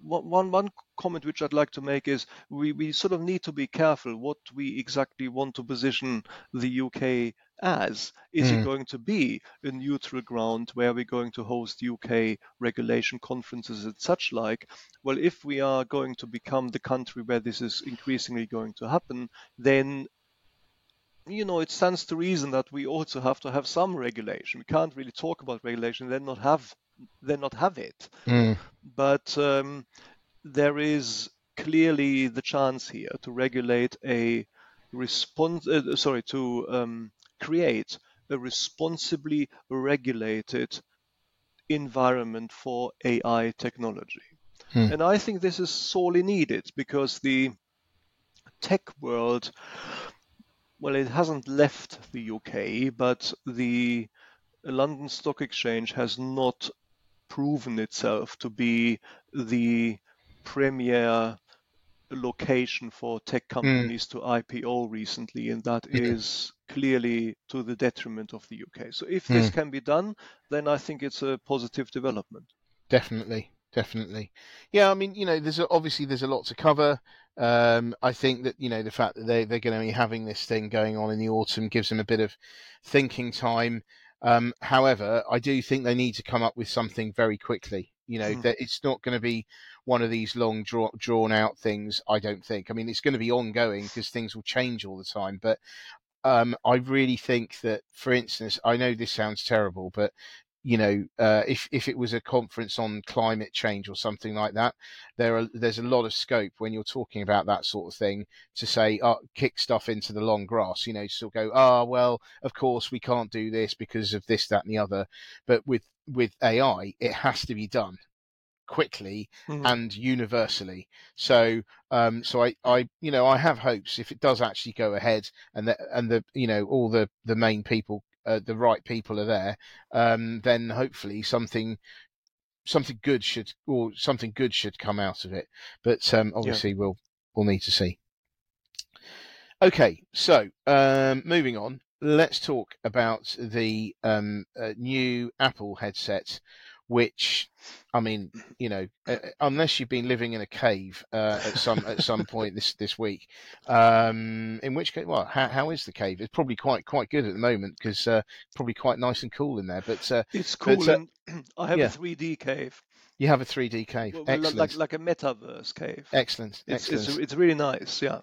[0.02, 0.70] one, one
[1.00, 4.18] comment which I'd like to make is we, we sort of need to be careful
[4.18, 8.12] what we exactly want to position the UK as.
[8.34, 8.54] Is mm.
[8.54, 8.64] it hmm.
[8.64, 13.96] going to be a neutral ground where we're going to host UK regulation conferences and
[13.98, 14.70] such like?
[15.04, 18.90] Well, if we are going to become the country where this is increasingly going to
[18.90, 20.08] happen, then
[21.28, 24.60] you know, it stands to reason that we also have to have some regulation.
[24.60, 26.74] We can't really talk about regulation and then not have
[27.22, 28.10] then not have it.
[28.26, 28.58] Mm.
[28.96, 29.86] But um,
[30.54, 34.46] there is clearly the chance here to regulate a
[34.92, 35.68] response.
[35.68, 37.98] Uh, sorry, to um, create
[38.30, 40.80] a responsibly regulated
[41.68, 44.22] environment for AI technology.
[44.72, 44.94] Hmm.
[44.94, 47.52] And I think this is sorely needed because the
[48.62, 49.52] tech world,
[50.80, 54.08] well, it hasn't left the UK, but the
[54.64, 56.70] London Stock Exchange has not
[57.30, 59.00] proven itself to be
[59.34, 59.98] the
[60.44, 61.38] premier
[62.12, 63.54] location for tech hmm.
[63.54, 64.12] companies mm.
[64.12, 68.88] to IPO recently, and that is clearly to the detriment of the UK.
[68.94, 69.54] So if this mm.
[69.54, 70.16] can be done,
[70.50, 72.46] then I think it's a positive development.
[72.90, 74.32] Definitely, definitely.
[74.72, 77.00] Yeah, I mean, you know, there's a, obviously there's a lot to cover.
[77.38, 80.26] Um, I think that you know the fact that they they're going to be having
[80.26, 82.36] this thing going on in the autumn gives them a bit of
[82.84, 83.84] thinking time.
[84.22, 87.94] Um, however, I do think they need to come up with something very quickly.
[88.08, 88.42] You know, mm.
[88.42, 89.46] that it's not going to be
[89.86, 92.02] one of these long draw, drawn out things.
[92.08, 92.70] I don't think.
[92.70, 95.40] I mean, it's going to be ongoing because things will change all the time.
[95.42, 95.60] But
[96.24, 100.14] um, I really think that, for instance, I know this sounds terrible, but
[100.64, 104.54] you know, uh, if if it was a conference on climate change or something like
[104.56, 104.76] that,
[105.18, 108.26] there are there's a lot of scope when you're talking about that sort of thing
[108.56, 110.86] to say, oh, kick stuff into the long grass.
[110.86, 114.26] You know, still go, ah, oh, well, of course we can't do this because of
[114.28, 115.08] this, that, and the other.
[115.48, 117.98] But with with AI, it has to be done
[118.70, 119.66] quickly mm-hmm.
[119.66, 120.88] and universally.
[121.16, 124.94] So, um, so I, I, you know, I have hopes if it does actually go
[124.94, 128.84] ahead and the, and the, you know, all the, the main people uh, the right
[128.84, 129.58] people are there,
[129.92, 131.78] um, then hopefully something
[132.66, 135.48] something good should or something good should come out of it.
[135.84, 136.76] But um, obviously, yeah.
[136.78, 136.98] we'll
[137.34, 137.98] we'll need to see.
[139.62, 146.40] Okay, so um, moving on, let's talk about the um, uh, new Apple headset,
[146.88, 147.50] which
[147.94, 151.58] I mean, you know, uh, uh, unless you've been living in a cave uh, at
[151.58, 153.28] some at some point this this week,
[153.68, 156.22] um, in which case, well, how, how is the cave?
[156.22, 158.22] It's probably quite quite good at the moment because uh,
[158.56, 159.84] probably quite nice and cool in there.
[159.86, 161.86] But uh, it's cool, but, uh, and I have yeah.
[161.86, 162.82] a 3D cave.
[163.18, 166.08] You have a 3D cave, well, excellent, like like a metaverse cave.
[166.14, 167.10] Excellent, it's, excellent.
[167.10, 168.22] It's, it's really nice, yeah.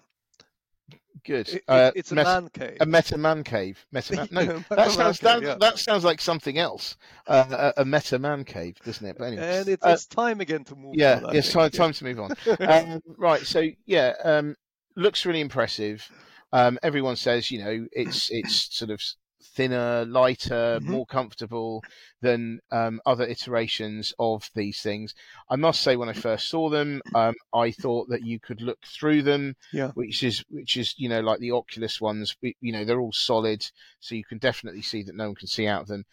[1.27, 1.49] Good.
[1.49, 2.77] It, uh, it's a meta, man cave.
[2.79, 3.85] A meta man cave.
[3.91, 4.47] Meta man.
[4.47, 5.55] No, that sounds that, yeah.
[5.59, 6.95] that sounds like something else.
[7.27, 9.17] Uh, a, a, meta man cave, doesn't it?
[9.17, 10.95] But anyway, and it's, uh, it's time again to move.
[10.95, 12.31] Yeah, on, it's time time to move on.
[12.61, 13.41] um, right.
[13.41, 14.55] So yeah, um,
[14.95, 16.09] looks really impressive.
[16.53, 19.01] Um, everyone says you know it's it's sort of
[19.41, 20.91] thinner, lighter, mm-hmm.
[20.91, 21.83] more comfortable
[22.21, 25.13] than um, other iterations of these things.
[25.49, 28.79] I must say, when I first saw them, um, I thought that you could look
[28.85, 29.91] through them, yeah.
[29.91, 32.35] which is which is you know like the Oculus ones.
[32.41, 33.69] You know they're all solid,
[33.99, 36.05] so you can definitely see that no one can see out of them.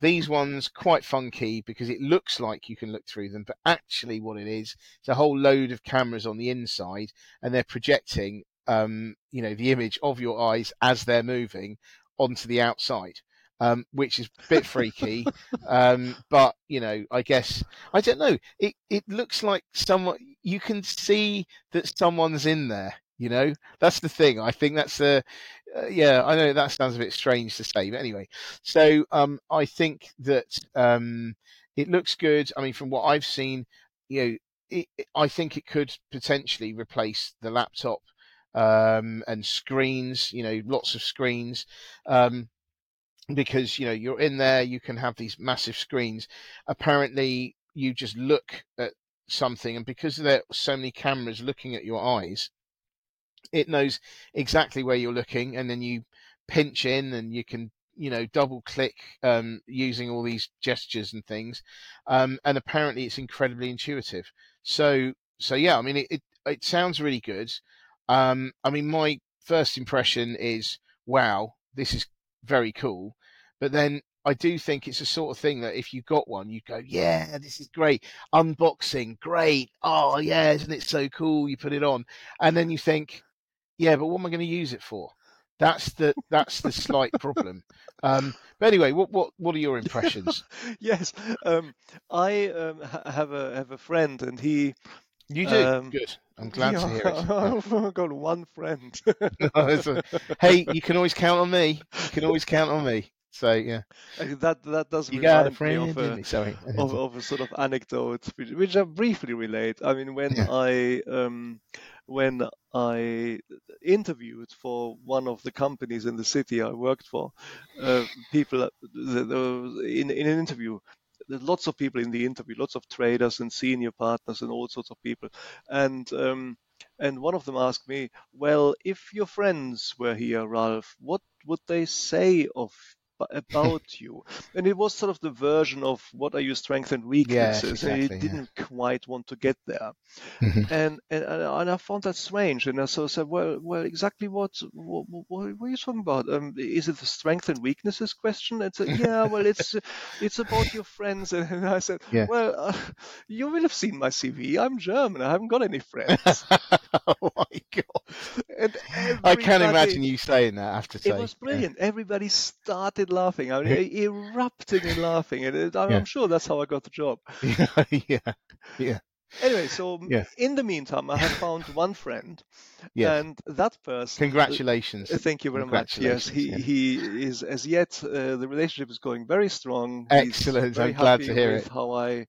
[0.00, 4.20] These ones quite funky because it looks like you can look through them, but actually
[4.20, 8.42] what it is, it's a whole load of cameras on the inside, and they're projecting
[8.66, 11.78] um, you know, the image of your eyes as they're moving
[12.18, 13.20] onto the outside.
[13.60, 15.24] Um, which is a bit freaky,
[15.68, 17.62] um, but you know, I guess
[17.94, 18.36] I don't know.
[18.58, 22.94] It it looks like someone you can see that someone's in there.
[23.18, 24.40] You know, that's the thing.
[24.40, 25.22] I think that's the
[25.76, 26.24] uh, yeah.
[26.24, 28.26] I know that sounds a bit strange to say, but anyway.
[28.62, 31.36] So um, I think that um,
[31.76, 32.50] it looks good.
[32.56, 33.64] I mean, from what I've seen,
[34.08, 34.36] you know,
[34.70, 38.00] it, I think it could potentially replace the laptop
[38.54, 40.32] um, and screens.
[40.32, 41.66] You know, lots of screens.
[42.06, 42.48] Um,
[43.34, 46.28] because you know you're in there, you can have these massive screens.
[46.66, 48.92] Apparently, you just look at
[49.28, 52.50] something, and because there are so many cameras looking at your eyes,
[53.52, 54.00] it knows
[54.34, 56.04] exactly where you're looking, and then you
[56.48, 61.24] pinch in, and you can you know double click um, using all these gestures and
[61.26, 61.62] things.
[62.06, 64.30] Um, and apparently, it's incredibly intuitive.
[64.62, 67.52] So so yeah, I mean it it, it sounds really good.
[68.12, 72.06] Um, I mean my first impression is wow, this is
[72.44, 73.16] very cool.
[73.60, 76.48] But then I do think it's a sort of thing that if you got one,
[76.48, 78.04] you'd go, yeah, this is great.
[78.34, 79.70] Unboxing, great.
[79.82, 81.48] Oh, yeah, isn't it so cool?
[81.48, 82.04] You put it on.
[82.40, 83.22] And then you think,
[83.78, 85.10] yeah, but what am I going to use it for?
[85.58, 87.62] That's the that's the slight problem.
[88.02, 90.42] Um, but anyway, what what what are your impressions?
[90.80, 91.12] yes,
[91.44, 91.74] um,
[92.10, 94.74] I um, have a have a friend, and he.
[95.34, 96.16] You do um, good.
[96.38, 97.30] I'm glad yeah, to hear it.
[97.30, 99.00] I've got one friend.
[100.40, 101.80] hey, you can always count on me.
[102.04, 103.12] You can always count on me.
[103.30, 103.82] So yeah,
[104.18, 106.56] that that does you remind got a friend, me of a, Sorry.
[106.76, 109.78] of, of, a sort of anecdote which, which I briefly relate.
[109.82, 110.46] I mean, when yeah.
[110.50, 111.60] I um,
[112.06, 113.40] when I
[113.82, 117.32] interviewed for one of the companies in the city I worked for,
[117.80, 120.78] uh, people in in an interview.
[121.28, 124.68] There's lots of people in the interview, lots of traders and senior partners and all
[124.68, 125.28] sorts of people,
[125.68, 126.56] and um,
[126.98, 131.60] and one of them asked me, "Well, if your friends were here, Ralph, what would
[131.66, 132.72] they say of
[133.30, 134.24] about you.
[134.54, 137.62] And it was sort of the version of what are your strengths and weaknesses.
[137.62, 139.92] Yes, exactly, and he didn't quite want to get there.
[140.40, 140.72] Mm-hmm.
[140.72, 142.66] And, and and I found that strange.
[142.66, 146.28] And I said, well, well, exactly what what, what, are you talking about?
[146.28, 148.62] Um, is it the strengths and weaknesses question?
[148.62, 149.74] It's a, yeah, well, it's
[150.20, 151.32] it's about your friends.
[151.52, 152.26] And I said, yeah.
[152.28, 152.72] well, uh,
[153.28, 154.58] you will have seen my CV.
[154.58, 155.22] I'm German.
[155.22, 156.44] I haven't got any friends.
[157.06, 158.72] oh my god!
[159.24, 161.76] I can't imagine you saying that after saying it was brilliant.
[161.78, 161.84] Yeah.
[161.84, 163.52] Everybody started laughing.
[163.52, 166.04] I mean, erupted in laughing, and I'm, yeah.
[166.04, 167.18] sure that's how I got the job.
[168.08, 168.18] Yeah,
[168.78, 168.98] yeah.
[169.40, 170.24] Anyway, so yeah.
[170.36, 172.42] in the meantime, I have found one friend,
[172.94, 173.20] yes.
[173.20, 174.26] and that person.
[174.26, 175.10] Congratulations!
[175.10, 175.98] Uh, thank you very much.
[175.98, 176.56] Yes, he yeah.
[176.58, 180.06] he is as yet uh, the relationship is going very strong.
[180.10, 180.78] Excellent!
[180.78, 181.68] I'm glad to hear it.
[181.68, 182.26] How I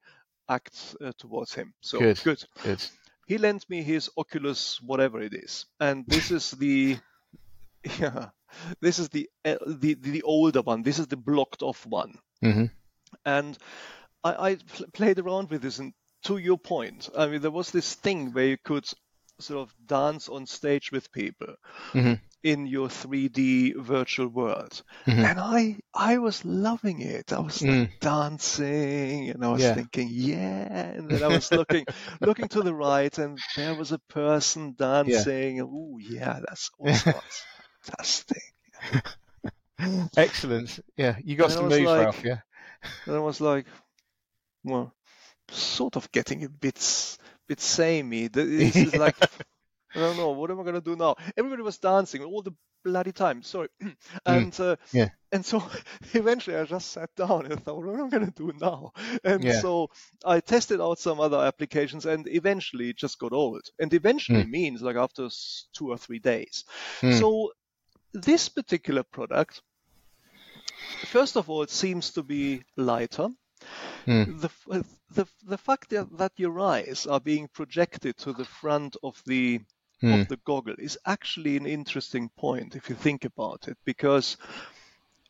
[0.47, 1.73] act uh, towards him.
[1.81, 2.21] So good.
[2.23, 2.43] Good.
[2.63, 2.83] Good.
[3.25, 6.97] He lent me his Oculus, whatever it is, and this is the
[7.99, 8.29] yeah
[8.81, 10.83] this is the uh, the the older one.
[10.83, 12.15] This is the blocked off one.
[12.43, 12.65] Mm-hmm.
[13.25, 13.57] And
[14.23, 17.71] I, I pl- played around with this, and to your point, I mean, there was
[17.71, 18.85] this thing where you could
[19.39, 21.55] sort of dance on stage with people
[21.91, 22.13] mm-hmm.
[22.43, 25.25] in your 3D virtual world, mm-hmm.
[25.25, 27.33] and I I was loving it.
[27.33, 27.89] I was mm.
[27.99, 29.73] dancing, and I was yeah.
[29.73, 31.85] thinking, yeah, and then I was looking
[32.21, 35.57] looking to the right, and there was a person dancing.
[35.57, 35.63] Yeah.
[35.63, 37.13] Oh yeah, that's awesome
[37.83, 38.41] fantastic.
[40.17, 40.79] Excellent.
[40.97, 42.23] Yeah, you got and some moves, like, Ralph.
[42.23, 42.39] Yeah.
[43.05, 43.65] And I was like,
[44.63, 44.93] well,
[45.49, 47.17] sort of getting a bit,
[47.47, 48.27] bit samey.
[48.27, 49.15] This is like,
[49.95, 51.15] I don't know, what am I gonna do now?
[51.37, 53.43] Everybody was dancing all the bloody time.
[53.43, 53.95] Sorry, mm.
[54.25, 54.71] and mm.
[54.71, 55.63] uh, yeah, and so
[56.13, 58.91] eventually I just sat down and thought, what am I gonna do now?
[59.23, 59.59] And yeah.
[59.59, 59.89] so
[60.25, 63.61] I tested out some other applications, and eventually it just got old.
[63.79, 64.49] And eventually mm.
[64.49, 65.29] means like after
[65.73, 66.65] two or three days.
[67.01, 67.19] Mm.
[67.19, 67.51] So
[68.13, 69.61] this particular product,
[71.05, 73.29] first of all, it seems to be lighter.
[74.05, 74.41] Mm.
[74.41, 79.21] The, the, the fact that, that your eyes are being projected to the front of
[79.25, 79.59] the
[80.01, 80.13] mm.
[80.13, 80.29] of hmm.
[80.29, 84.37] the goggle is actually an interesting point if you think about it, because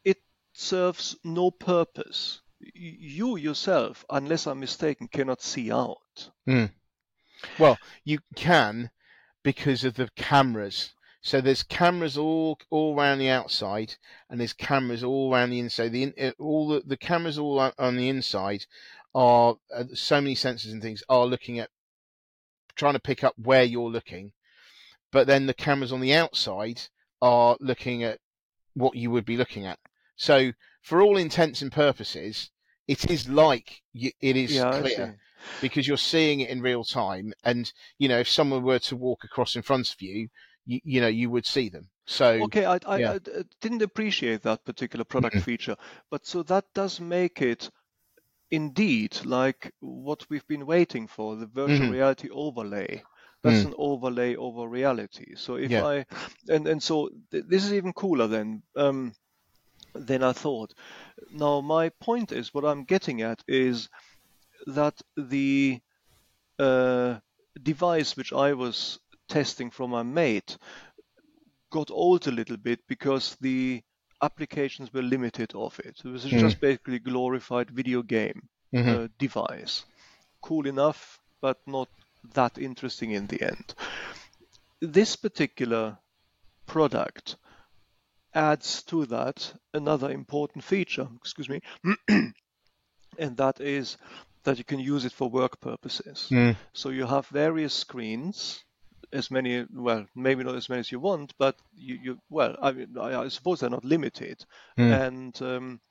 [0.03, 0.17] it
[0.53, 2.41] serves no purpose.
[2.73, 6.31] You yourself, unless I'm mistaken, cannot see out.
[6.47, 6.71] Mm.
[7.59, 8.89] Well, you can
[9.43, 10.93] because of the cameras
[11.25, 13.95] so there's cameras all all around the outside,
[14.29, 15.93] and there's cameras all around the inside.
[15.93, 18.65] The uh, all the, the cameras all on the inside
[19.15, 21.69] are uh, so many sensors and things are looking at
[22.75, 24.33] trying to pick up where you're looking,
[25.12, 26.81] but then the cameras on the outside
[27.21, 28.19] are looking at
[28.73, 29.79] what you would be looking at.
[30.17, 32.49] So for all intents and purposes,
[32.86, 35.17] it is like you, it is yeah, clear
[35.62, 37.33] because you're seeing it in real time.
[37.45, 40.27] And you know, if someone were to walk across in front of you,
[40.65, 41.89] you, you know you would see them.
[42.06, 43.15] So Okay, I, I, yeah.
[43.15, 43.19] I
[43.62, 45.76] didn't appreciate that particular product feature,
[46.12, 47.69] but so that does make it
[48.52, 51.89] indeed like what we've been waiting for, the virtual Mhm.
[51.89, 53.04] reality overlay.
[53.43, 53.65] That's Mm.
[53.65, 55.36] an overlay over reality.
[55.36, 55.82] So if Yeah.
[55.82, 56.06] I
[56.49, 59.13] and and so th- this is even cooler than um,
[59.95, 60.73] than I thought.
[61.32, 63.89] Now my point is what I'm getting at is
[64.67, 65.82] that the
[66.60, 67.19] uh,
[67.62, 68.99] device which I was
[69.33, 70.57] testing from my mate
[71.71, 73.81] got old a little bit because the
[74.21, 75.99] applications were limited of it.
[76.05, 76.39] It was Mm.
[76.39, 79.05] just basically glorified video game Mhm.
[79.05, 79.85] uh, device.
[80.41, 81.89] Cool enough, but not
[82.35, 83.73] that interesting in the end.
[84.81, 85.97] This particular
[86.67, 87.37] product
[88.35, 91.59] adds to that another important feature, excuse me,
[93.17, 93.97] and that is
[94.43, 96.27] that you can use it for work purposes.
[96.31, 96.55] Mm.
[96.73, 98.63] So you have various screens,
[99.13, 102.71] as many, well, maybe not as many as you want, but you, you well, I
[102.71, 104.45] mean, I, I suppose they're not limited,
[104.78, 105.08] Mm.
[105.08, 105.82] and um,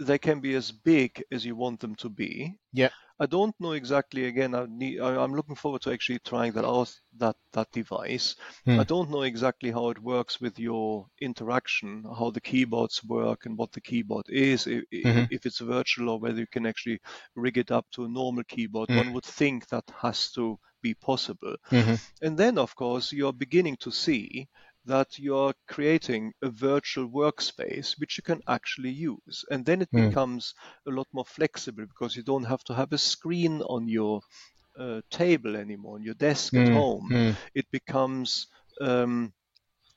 [0.00, 2.58] they can be as big as you want them to be.
[2.72, 2.90] Yeah.
[3.20, 4.24] I don't know exactly.
[4.24, 6.92] Again, I need, I, I'm looking forward to actually trying that out.
[7.16, 8.34] That that device.
[8.64, 8.80] Hmm.
[8.80, 13.56] I don't know exactly how it works with your interaction, how the keyboards work, and
[13.56, 14.66] what the keyboard is.
[14.66, 15.28] If, Mhm.
[15.30, 16.98] if it's virtual or whether you can actually
[17.36, 18.88] rig it up to a normal keyboard.
[18.88, 18.96] Mm.
[18.96, 21.56] One would think that has to be possible.
[21.70, 21.96] Mhm.
[22.22, 24.48] And then, of course, you're beginning to see
[24.86, 29.44] that you're creating a virtual workspace which you can actually use.
[29.50, 30.14] And then it Hmm.
[30.14, 30.54] becomes
[30.88, 34.22] a lot more flexible because you don't have to have a screen on your
[34.78, 36.80] uh, table anymore, on your desk at Mm.
[36.80, 37.12] home.
[37.12, 37.36] Mm.
[37.54, 38.48] It becomes
[38.80, 39.32] um,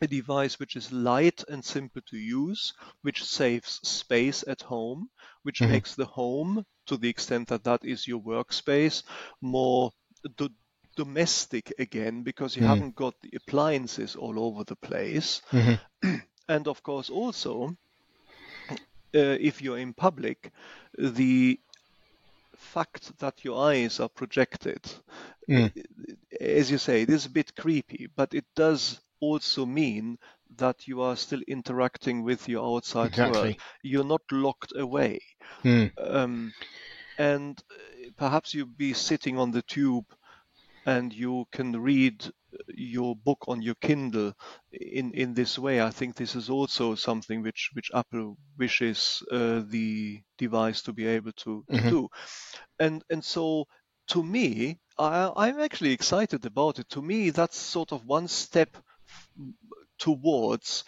[0.02, 2.73] a device which is light and simple to use,
[3.04, 5.10] which saves space at home,
[5.43, 5.67] which Mhm.
[5.67, 9.04] makes the home, to the extent that that is your workspace,
[9.41, 9.91] more
[10.38, 10.50] do-
[10.97, 12.67] domestic again because you Mm.
[12.67, 15.41] haven't got the appliances all over the place.
[15.51, 15.79] Mhm.
[16.49, 17.77] And of course, also,
[19.15, 20.51] uh, if you're in public,
[20.97, 21.60] the
[22.57, 24.81] fact that your eyes are projected,
[25.49, 25.71] Mm.
[26.41, 30.17] as you say, it is a bit creepy, but it does also mean
[30.57, 33.55] that you are still interacting with your outside world.
[33.83, 35.19] You're not locked away.
[35.63, 35.91] Mm.
[35.97, 36.53] Um,
[37.17, 40.05] and uh, perhaps you'd be sitting on the tube
[40.88, 42.32] and you can read
[42.69, 44.34] your book on your Kindle
[44.71, 45.82] in, in this way.
[45.84, 51.08] I think this is also something which, which Apple wishes uh, the device to be
[51.08, 51.93] able to, to Mhm.
[51.95, 52.10] do.
[52.80, 53.65] And, and so
[54.10, 56.89] to me, I, I'm actually excited about it.
[56.91, 58.78] To me, that's sort of one step
[59.97, 60.84] towards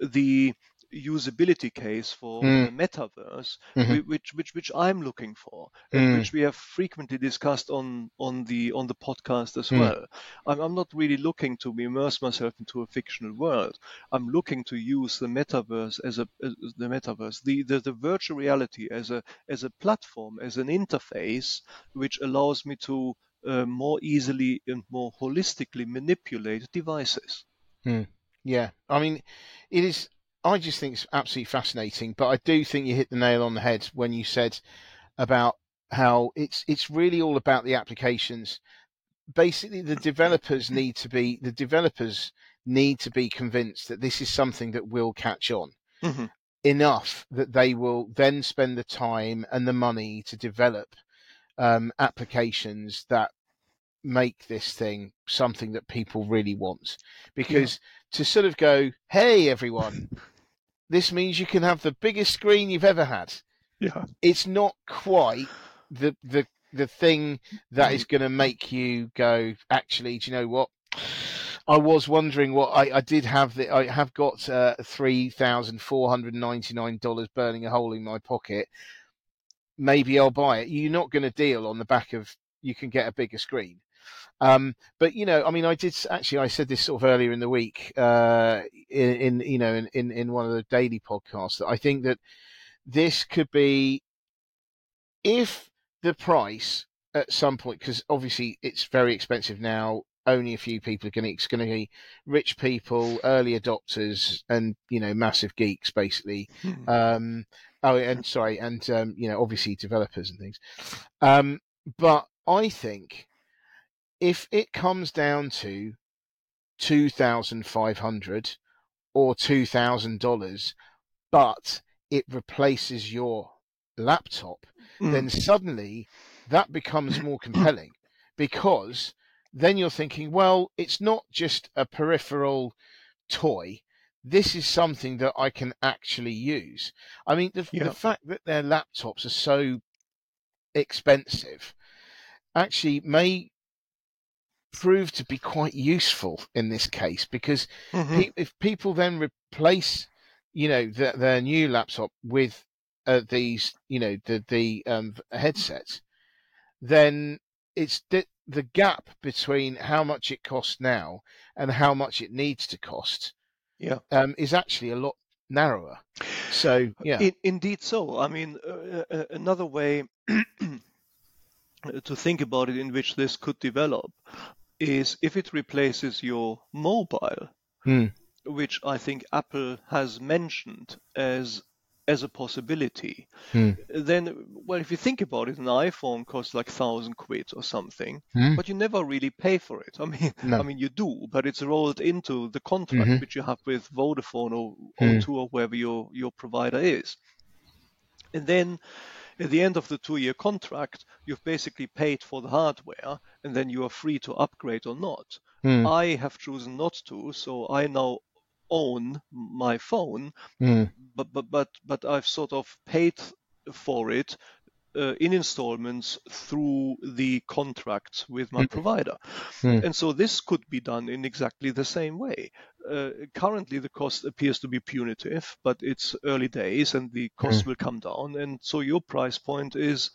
[0.00, 0.54] the
[0.92, 2.64] usability case for Mm.
[2.64, 4.06] the metaverse, Mhm.
[4.06, 6.12] which which which I'm looking for, and Mm.
[6.12, 9.78] which we have frequently discussed on on the on the podcast as Mm.
[9.78, 10.06] well.
[10.46, 13.78] I'm, I'm not really looking to immerse myself into a fictional world.
[14.12, 18.36] I'm looking to use the metaverse as a as the metaverse, the, the the virtual
[18.38, 21.60] reality as a as a platform, as an interface,
[21.92, 23.14] which allows me to
[23.46, 27.44] uh, more easily and more holistically manipulate devices.
[28.44, 29.22] Yeah, I mean,
[29.70, 30.08] it is.
[30.44, 32.14] I just think it's absolutely fascinating.
[32.16, 34.58] But I do think you hit the nail on the head when you said
[35.18, 35.56] about
[35.90, 38.60] how it's it's really all about the applications.
[39.32, 42.32] Basically, the developers need to be the developers
[42.66, 46.30] need to be convinced that this is something that will catch on Mhm.
[46.64, 50.94] enough that they will then spend the time and the money to develop
[51.58, 53.30] um, applications that
[54.04, 56.96] make this thing something that people really want.
[57.34, 57.78] Because
[58.12, 60.08] to sort of go, hey, everyone,
[60.88, 63.32] this means you can have the biggest screen you've ever had.
[63.80, 64.04] Yeah.
[64.20, 65.48] It's not quite
[65.90, 67.40] the the the thing
[67.70, 69.54] that is going to make you go.
[69.70, 70.68] Actually, do you know what?
[71.68, 73.54] I was wondering what I, I did have.
[73.54, 77.92] The, I have got uh, three thousand four hundred ninety nine dollars burning a hole
[77.92, 78.68] in my pocket.
[79.78, 80.68] Maybe I'll buy it.
[80.68, 83.80] You're not going to deal on the back of you can get a bigger screen.
[84.42, 86.38] Um, but you know, I mean, I did actually.
[86.38, 89.88] I said this sort of earlier in the week uh, in, in you know in,
[89.94, 92.18] in in one of the daily podcasts that I think that
[92.84, 94.02] this could be
[95.22, 95.70] if
[96.02, 100.02] the price at some point because obviously it's very expensive now.
[100.26, 101.30] Only a few people are going to.
[101.30, 101.88] It's going to be
[102.26, 106.48] rich people, early adopters, and you know, massive geeks, basically.
[106.64, 106.88] Mhm.
[106.88, 107.44] Um,
[107.84, 110.58] oh, and sorry, and um, you know, obviously developers and things.
[111.20, 111.60] Um,
[111.98, 113.26] but I think
[114.22, 115.94] if it comes down to
[116.78, 118.56] two thousand five hundred
[119.14, 120.76] or two thousand dollars,
[121.32, 123.50] but it replaces your
[123.98, 124.64] laptop,
[125.00, 125.10] Mm.
[125.12, 126.06] then suddenly
[126.48, 127.90] that becomes more compelling
[128.36, 129.12] because
[129.52, 132.74] then you're thinking, well, it's not just a peripheral
[133.28, 133.80] toy.
[134.22, 136.92] This is something that I can actually use.
[137.26, 137.84] I mean, the, Yeah.
[137.84, 139.80] the fact that their laptops are so
[140.74, 141.74] expensive
[142.54, 143.51] actually may
[144.72, 148.22] prove to be quite useful in this case because Mhm.
[148.22, 150.08] pe- if people then replace,
[150.52, 152.64] you know, the, their new laptop with
[153.06, 156.02] uh, these, you know, the the um, headsets,
[156.80, 157.38] then
[157.76, 161.20] it's the, the gap between how much it costs now
[161.56, 163.34] and how much it needs to cost
[163.78, 163.98] Yeah.
[164.10, 165.16] um, is actually a lot
[165.48, 165.98] narrower.
[166.50, 168.18] So yeah, In, indeed, so.
[168.18, 170.04] I mean, uh, uh, another way
[172.04, 174.12] to think about it in which this could develop
[174.82, 177.48] is if it replaces your mobile,
[177.84, 178.06] Hmm.
[178.46, 181.62] which I think Apple has mentioned as
[182.08, 183.28] as a possibility.
[183.52, 183.70] Hmm.
[183.88, 188.22] Then, well, if you think about it, an iPhone costs like thousand quid or something,
[188.32, 188.54] Hmm.
[188.56, 189.98] but you never really pay for it.
[190.00, 190.58] I mean, No.
[190.58, 193.20] I mean, you do, but it's rolled into the contract Mhm.
[193.20, 195.18] which you have with Vodafone or Hmm.
[195.18, 197.16] O2 or wherever your your provider is.
[198.34, 198.78] And then
[199.38, 203.54] at the end of the two year contract, you've basically paid for the hardware and
[203.54, 205.38] then you are free to upgrade or not.
[205.62, 205.86] Hmm.
[205.86, 208.18] I have chosen not to, so I now
[208.70, 210.84] own my phone, Hmm.
[211.14, 213.14] but but but, but I've sort of paid
[213.72, 214.36] for it
[214.96, 218.66] uh, in installments through the contract with my Mhm.
[218.66, 219.16] provider.
[219.62, 219.82] Mm.
[219.82, 222.52] And so this could be done in exactly the same way.
[222.88, 227.66] Uh, currently, the cost appears to be punitive, but it's early days and the cost
[227.66, 228.36] will come down.
[228.36, 230.10] And so your price point is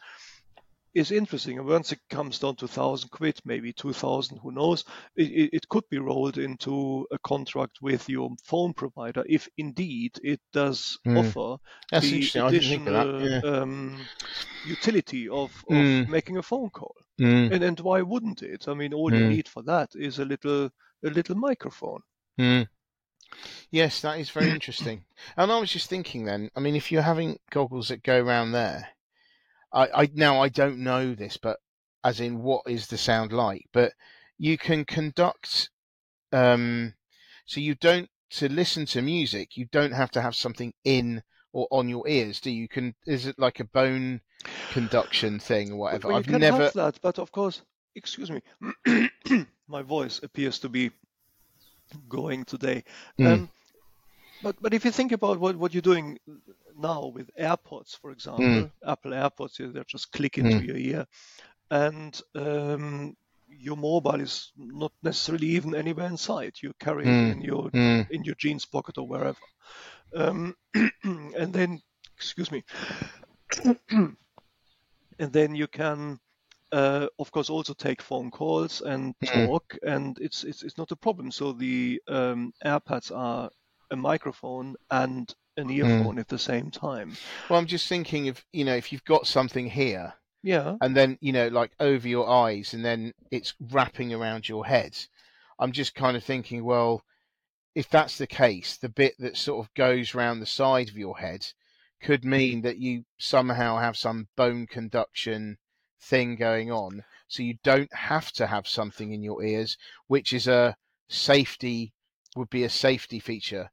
[0.93, 1.59] is interesting.
[1.59, 4.83] And once it comes down to thousand quid, maybe two thousand, who knows?
[5.15, 10.41] It, it, could be rolled into a contract with your phone provider if indeed it
[10.53, 11.17] does Mm.
[11.19, 11.61] offer
[11.91, 12.41] That's the interesting.
[12.41, 13.07] Think of that.
[13.07, 13.61] additional Yeah.
[13.61, 14.07] um,
[14.63, 16.07] utility of, of Mm.
[16.07, 16.95] making a phone call.
[17.21, 17.53] Mm.
[17.53, 18.67] And and why wouldn't it?
[18.67, 19.29] I mean, all you Mm.
[19.29, 20.65] need for that is a little
[21.05, 22.01] a little microphone.
[22.39, 22.67] Mm.
[23.71, 25.03] Yes, that is very interesting.
[25.35, 28.51] And I was just thinking then, I mean, if you're having goggles that go around
[28.51, 28.89] there,
[29.73, 31.59] I, I now I don't know this, but
[32.03, 33.65] as in what is the sound like?
[33.73, 33.93] But
[34.37, 35.69] you can conduct,
[36.31, 36.93] um,
[37.45, 41.23] so you don't to listen to music, you don't have to have something in
[41.53, 42.61] or on your ears, do you?
[42.61, 44.21] you can is it like a bone
[44.71, 46.07] conduction thing or whatever?
[46.09, 46.71] Well, I've never.
[46.75, 47.61] that, but of course,
[47.95, 48.41] excuse me,
[49.67, 50.91] my voice appears to be
[52.09, 52.83] going today.
[53.19, 53.33] Mm.
[53.33, 53.49] Um,
[54.41, 56.17] but but if you think about what, what you're doing
[56.75, 60.67] now with AirPods, for example, Apple AirPods, they just click into Mm.
[60.67, 61.05] your ear,
[61.71, 63.15] and um,
[63.47, 66.53] your mobile is not necessarily even anywhere inside.
[66.61, 67.31] You carry it Mm.
[67.31, 68.05] in your Mm.
[68.09, 69.39] in your jeans pocket or wherever.
[70.15, 70.55] Um,
[71.03, 71.81] and then,
[72.17, 72.63] excuse me,
[73.89, 74.17] and
[75.19, 76.19] then you can,
[76.71, 79.47] uh, of course, also take phone calls and Mm.
[79.47, 81.31] talk, and it's it's it's not a problem.
[81.31, 83.49] So the um, AirPods are
[83.91, 87.17] a microphone and an earphone at the same time.
[87.49, 90.13] Well, I'm just thinking of you know if you've got something here
[90.43, 94.65] Yeah, and then you know like over your eyes and then it's wrapping around your
[94.65, 94.97] head
[95.59, 97.03] i'm just kind of thinking well
[97.75, 101.17] if that's the case the bit that sort of goes round the side of your
[101.19, 101.45] head
[102.01, 105.57] could mean that you somehow have some bone conduction
[105.99, 109.77] thing going on so you don't have to have something in your ears
[110.07, 110.75] which is a
[111.07, 111.93] safety
[112.35, 113.69] would be a safety feature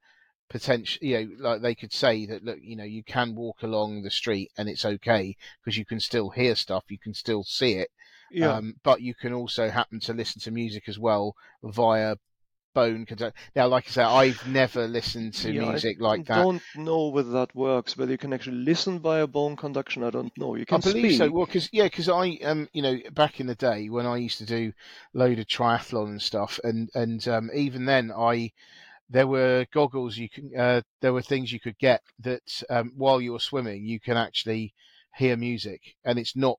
[0.48, 4.02] potential you know like they could say that look you know you can walk along
[4.02, 7.72] the street and it's okay because you can still hear stuff you can still see
[7.72, 7.90] it
[8.30, 8.52] yeah.
[8.52, 12.16] um, but you can also happen to listen to music as well via
[12.74, 16.24] bone conduct now like i said, i've never listened to Yeah, I music like I
[16.24, 17.96] that don't know whether that works.
[17.96, 20.56] Whether you can actually listen via bone conduction, I don't know.
[20.56, 21.14] You I can believe speak.
[21.14, 21.30] so.
[21.30, 24.38] Well, because yeah, because I um you know back in the day when I used
[24.38, 24.72] to do
[25.14, 28.52] load of triathlon and stuff, and and um, even then I
[29.10, 33.20] there were goggles you can uh, there were things you could get that um, while
[33.20, 34.74] you're swimming you can actually
[35.16, 36.58] hear music and it's not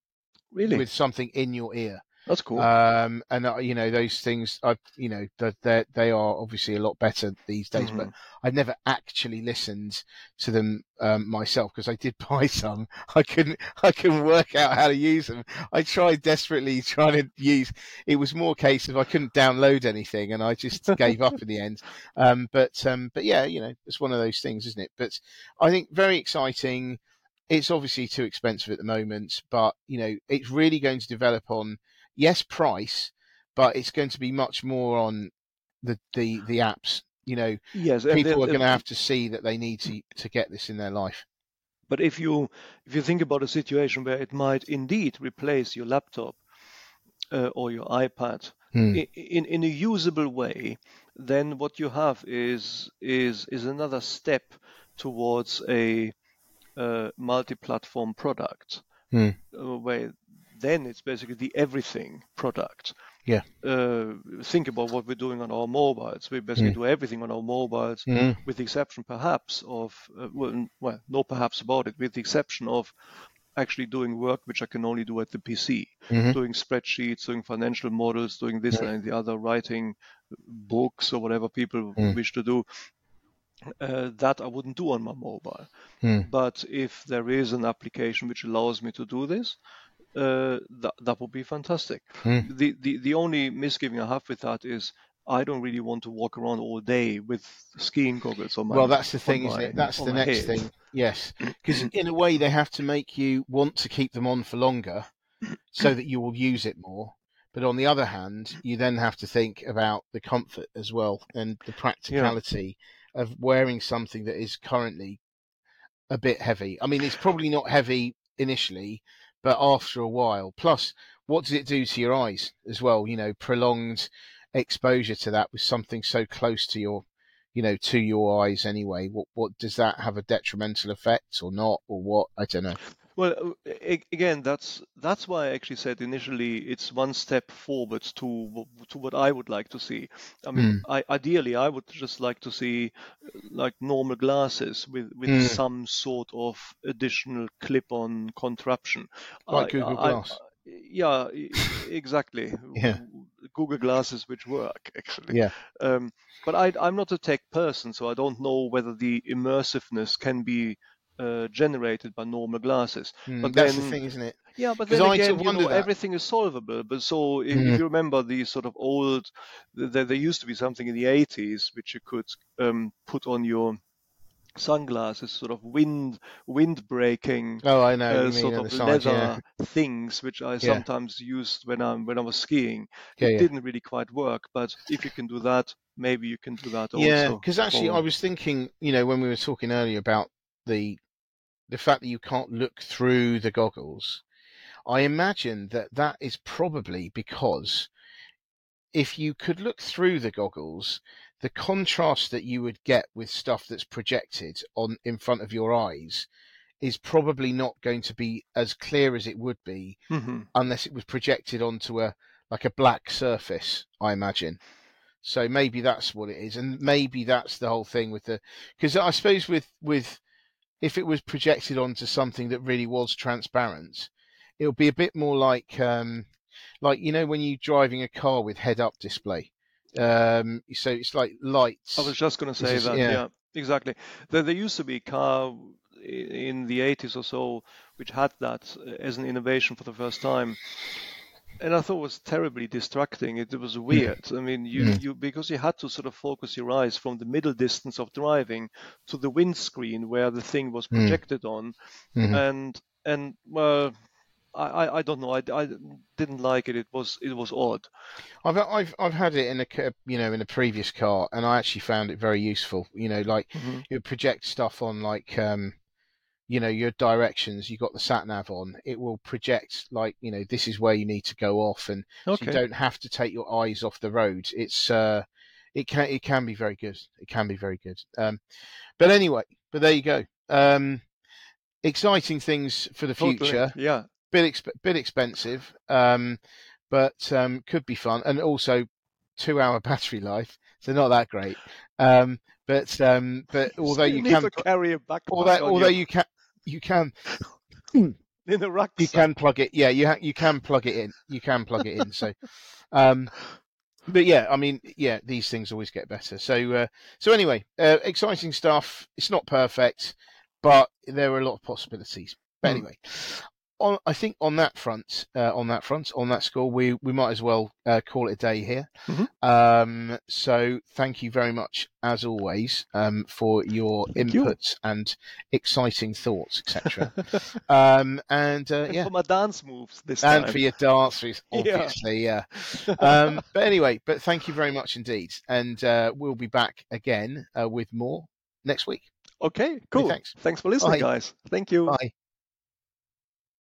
[0.51, 1.99] really, with something in your ear.
[2.27, 2.59] That's cool.
[2.59, 5.27] Um, and uh, you know those things, I you know
[5.63, 7.91] they they are obviously a lot better these days.
[7.95, 8.13] But Mhm.
[8.43, 10.03] I've never actually listened
[10.39, 12.87] to them um, myself because I did buy some.
[13.15, 15.43] I couldn't I couldn't work out how to use them.
[15.71, 17.71] I tried desperately trying to use.
[18.07, 21.41] It was more a case of I couldn't download anything, and I just gave up
[21.41, 21.81] in the end.
[22.15, 24.91] Um, but um, but yeah, you know it's one of those things, isn't it?
[24.97, 25.19] But
[25.59, 26.99] I think very exciting.
[27.49, 31.43] It's obviously too expensive at the moment, but you know it's really going to develop
[31.49, 31.77] on
[32.15, 33.11] yes price,
[33.55, 35.31] but it's going to be much more on
[35.83, 37.03] the the the apps.
[37.25, 40.29] You know, yes, people are going to have to see that they need to to
[40.29, 41.25] get this in their life.
[41.89, 42.49] But if you
[42.85, 46.35] if you think about a situation where it might indeed replace your laptop
[47.31, 48.95] uh, or your iPad, Hmm.
[48.95, 50.77] in in a usable way,
[51.15, 54.53] then what you have is is is another step
[54.97, 56.13] towards a
[56.77, 59.29] uh, multi-platform product, Hmm.
[59.57, 60.13] uh, where
[60.59, 62.93] then it's basically the everything product.
[63.25, 63.41] Yeah.
[63.63, 66.29] Uh, think about what we're doing on our mobiles.
[66.31, 66.81] We basically Hmm.
[66.81, 68.37] do everything on our mobiles, Mm.
[68.45, 72.67] with the exception perhaps of uh, well, well, no perhaps about it, with the exception
[72.67, 72.93] of
[73.57, 76.33] actually doing work which I can only do at the PC, Mhm.
[76.33, 78.89] doing spreadsheets, doing financial models, doing this Yeah.
[78.89, 79.95] and the other, writing
[80.47, 82.15] books or whatever people Mm.
[82.15, 82.63] wish to do.
[83.79, 85.65] Uh, that I wouldn't do on my mobile.
[86.03, 86.29] Mm.
[86.29, 89.55] But if there is an application which allows me to do this,
[90.15, 92.01] uh, that that would be fantastic.
[92.23, 92.57] Mm.
[92.57, 94.93] The, the the only misgiving I have with that is
[95.27, 97.45] I don't really want to walk around all day with
[97.77, 98.75] skiing goggles on my.
[98.75, 99.75] Well, that's the thing, isn't it?
[99.75, 100.59] That's the next head.
[100.59, 100.71] thing.
[100.93, 104.43] Yes, because in a way they have to make you want to keep them on
[104.43, 105.05] for longer,
[105.71, 107.13] so that you will use it more.
[107.53, 111.21] But on the other hand, you then have to think about the comfort as well
[111.33, 112.77] and the practicality
[113.15, 115.21] of wearing something that is currently
[116.09, 116.77] a bit heavy.
[116.81, 119.01] I mean, it's probably not heavy initially,
[119.45, 120.51] but after a while.
[120.57, 120.91] Plus,
[121.27, 123.05] what does it do to your eyes as well?
[123.07, 124.09] You know, prolonged
[124.55, 127.05] exposure to that with something so close to your
[127.55, 129.07] you know, to your eyes anyway.
[129.07, 132.27] What what does that have a detrimental effect or not, or what?
[132.37, 132.75] I don't know.
[133.17, 133.71] Well, uh,
[134.11, 139.13] again, that's that's why I actually said initially it's one step forward to to what
[139.15, 140.09] I would like to see.
[140.45, 142.91] I mean, I, ideally, I would just like to see
[143.25, 145.47] uh, like normal glasses with with Mm.
[145.47, 149.07] some sort of additional clip-on contraption.
[149.47, 150.37] Like I- Google I- Glass.
[150.65, 151.51] yeah, e-
[151.89, 152.51] exactly.
[152.75, 152.97] Yeah.
[153.53, 155.37] Google Glasses which work actually.
[155.37, 155.49] Yeah.
[155.81, 156.11] Um,
[156.45, 160.43] but I, I'm not a tech person, so I don't know whether the immersiveness can
[160.43, 160.77] be
[161.17, 163.13] uh, generated by normal glasses.
[163.25, 164.35] Mm, But that's then- the thing, isn't it?
[164.57, 166.83] Yeah, but then I again, you know, everything is solvable.
[166.83, 167.73] But so if, Mm.
[167.73, 169.25] if you remember the sort of old,
[169.73, 172.25] there, there used to be something in the 80s which you could
[172.59, 173.77] um, put on your
[174.57, 178.21] sunglasses, sort of wind wind breaking Oh, I know.
[178.21, 179.39] uh, sort of leather yeah.
[179.61, 182.87] things, which I sometimes used when I when I was skiing.
[183.19, 183.37] Yeah, it yeah.
[183.37, 186.93] didn't really quite work, but if you can do that, maybe you can do that
[186.93, 187.33] also.
[187.35, 190.31] Yeah, because actually, I was thinking, you know, when we were talking earlier about
[190.65, 190.97] the
[191.69, 194.23] the fact that you can't look through the goggles,
[194.87, 197.89] I imagine that that is probably because
[198.93, 200.99] if you could look through the goggles,
[201.41, 205.73] the contrast that you would get with stuff that's projected on in front of your
[205.73, 206.27] eyes
[206.81, 210.47] is probably not going to be as clear as it would be Mhm.
[210.55, 212.15] unless it was projected onto a
[212.51, 214.59] like a black surface, I imagine.
[215.21, 218.39] So maybe that's what it is, and maybe that's the whole thing with the
[218.77, 220.19] because I suppose with with
[220.81, 224.09] if it was projected onto something that really was transparent,
[224.59, 226.27] it would be a bit more like um
[226.81, 229.51] like you know when you're driving a car with head up display.
[229.97, 231.97] Um, so it's like lights.
[231.99, 232.97] I was just going to say that.
[232.97, 233.11] yeah.
[233.11, 233.27] Yeah.
[233.53, 233.95] exactly.
[234.29, 235.55] There, there used to be a car
[236.03, 237.63] in the 80s or so
[237.95, 240.55] which had that uh, as an innovation for the first time.
[241.61, 243.37] And I thought it was terribly distracting.
[243.37, 244.19] It, was weird.
[244.31, 245.01] I mean, you, Mm.
[245.01, 248.11] you because you had to sort of focus your eyes from the middle distance of
[248.11, 248.69] driving
[249.07, 250.97] to the windscreen where the thing was Mm.
[251.07, 251.73] projected on,
[252.15, 252.35] Mhm.
[252.49, 253.93] and and well,
[254.55, 255.31] I, I, don't know.
[255.31, 255.67] I, I
[256.17, 256.75] didn't like it.
[256.75, 257.87] It was it was odd.
[258.43, 261.57] I've I've I've had it in a you know in a previous car, and I
[261.57, 262.87] actually found it very useful.
[262.93, 263.83] You know, like Mhm.
[263.89, 265.73] it would project stuff on like um,
[266.47, 267.69] you know, your directions.
[267.69, 268.75] You got the sat nav on.
[268.85, 272.03] It will project like you know this is where you need to go off, and
[272.25, 274.49] so you don't have to take your eyes off the road.
[274.53, 275.23] It's uh,
[275.73, 276.97] it can it can be very good.
[277.19, 277.99] It can be very good.
[278.17, 278.39] Um,
[278.99, 280.23] but anyway, but there you go.
[280.49, 281.01] Um,
[281.83, 283.35] exciting things for the Totally.
[283.35, 284.03] future Yeah.
[284.35, 286.37] Bit exp- bit expensive, um,
[286.89, 288.85] but um, could be fun, and also
[289.37, 291.57] two hour battery life, so not that great.
[291.99, 296.05] Um, but um, but although Still you can, carry a backpack although although you you
[296.05, 296.25] can
[296.65, 297.13] you can
[297.93, 298.15] in
[298.45, 298.99] the rucksack.
[298.99, 301.85] you can plug it, yeah, you ha- you can plug it in, you can plug
[301.85, 302.11] it in.
[302.11, 302.33] So,
[302.91, 303.29] um,
[304.07, 306.37] but yeah, I mean, yeah, these things always get better.
[306.37, 306.87] So uh,
[307.19, 309.07] so anyway, uh, exciting stuff.
[309.17, 310.15] It's not perfect,
[310.61, 312.35] but there are a lot of possibilities.
[312.61, 312.77] But Hmm.
[312.77, 312.97] anyway,
[313.79, 317.11] on I think on that front, uh, on that front, on that score, we we
[317.11, 318.89] might as well uh, call it a day here.
[319.07, 319.27] Mhm.
[319.41, 324.45] Um, so thank you very much, as always, um, for your Thank you.
[324.45, 325.15] inputs and
[325.51, 327.11] exciting thoughts, etc.
[327.69, 330.35] um, and uh, And yeah, for my dance moves this time.
[330.37, 330.51] and time.
[330.53, 331.59] for your dances, Yeah.
[331.75, 332.43] obviously, yeah.
[332.99, 337.45] Um, but anyway, but thank you very much indeed, and uh, we'll be back again
[337.59, 338.25] uh, with more
[338.63, 339.03] next week.
[339.41, 340.07] okay, cool.
[340.09, 340.33] thanks.
[340.39, 341.13] Thanks for listening, Bye.
[341.13, 341.33] guys.
[341.49, 341.85] Thank you.
[341.87, 342.13] Bye.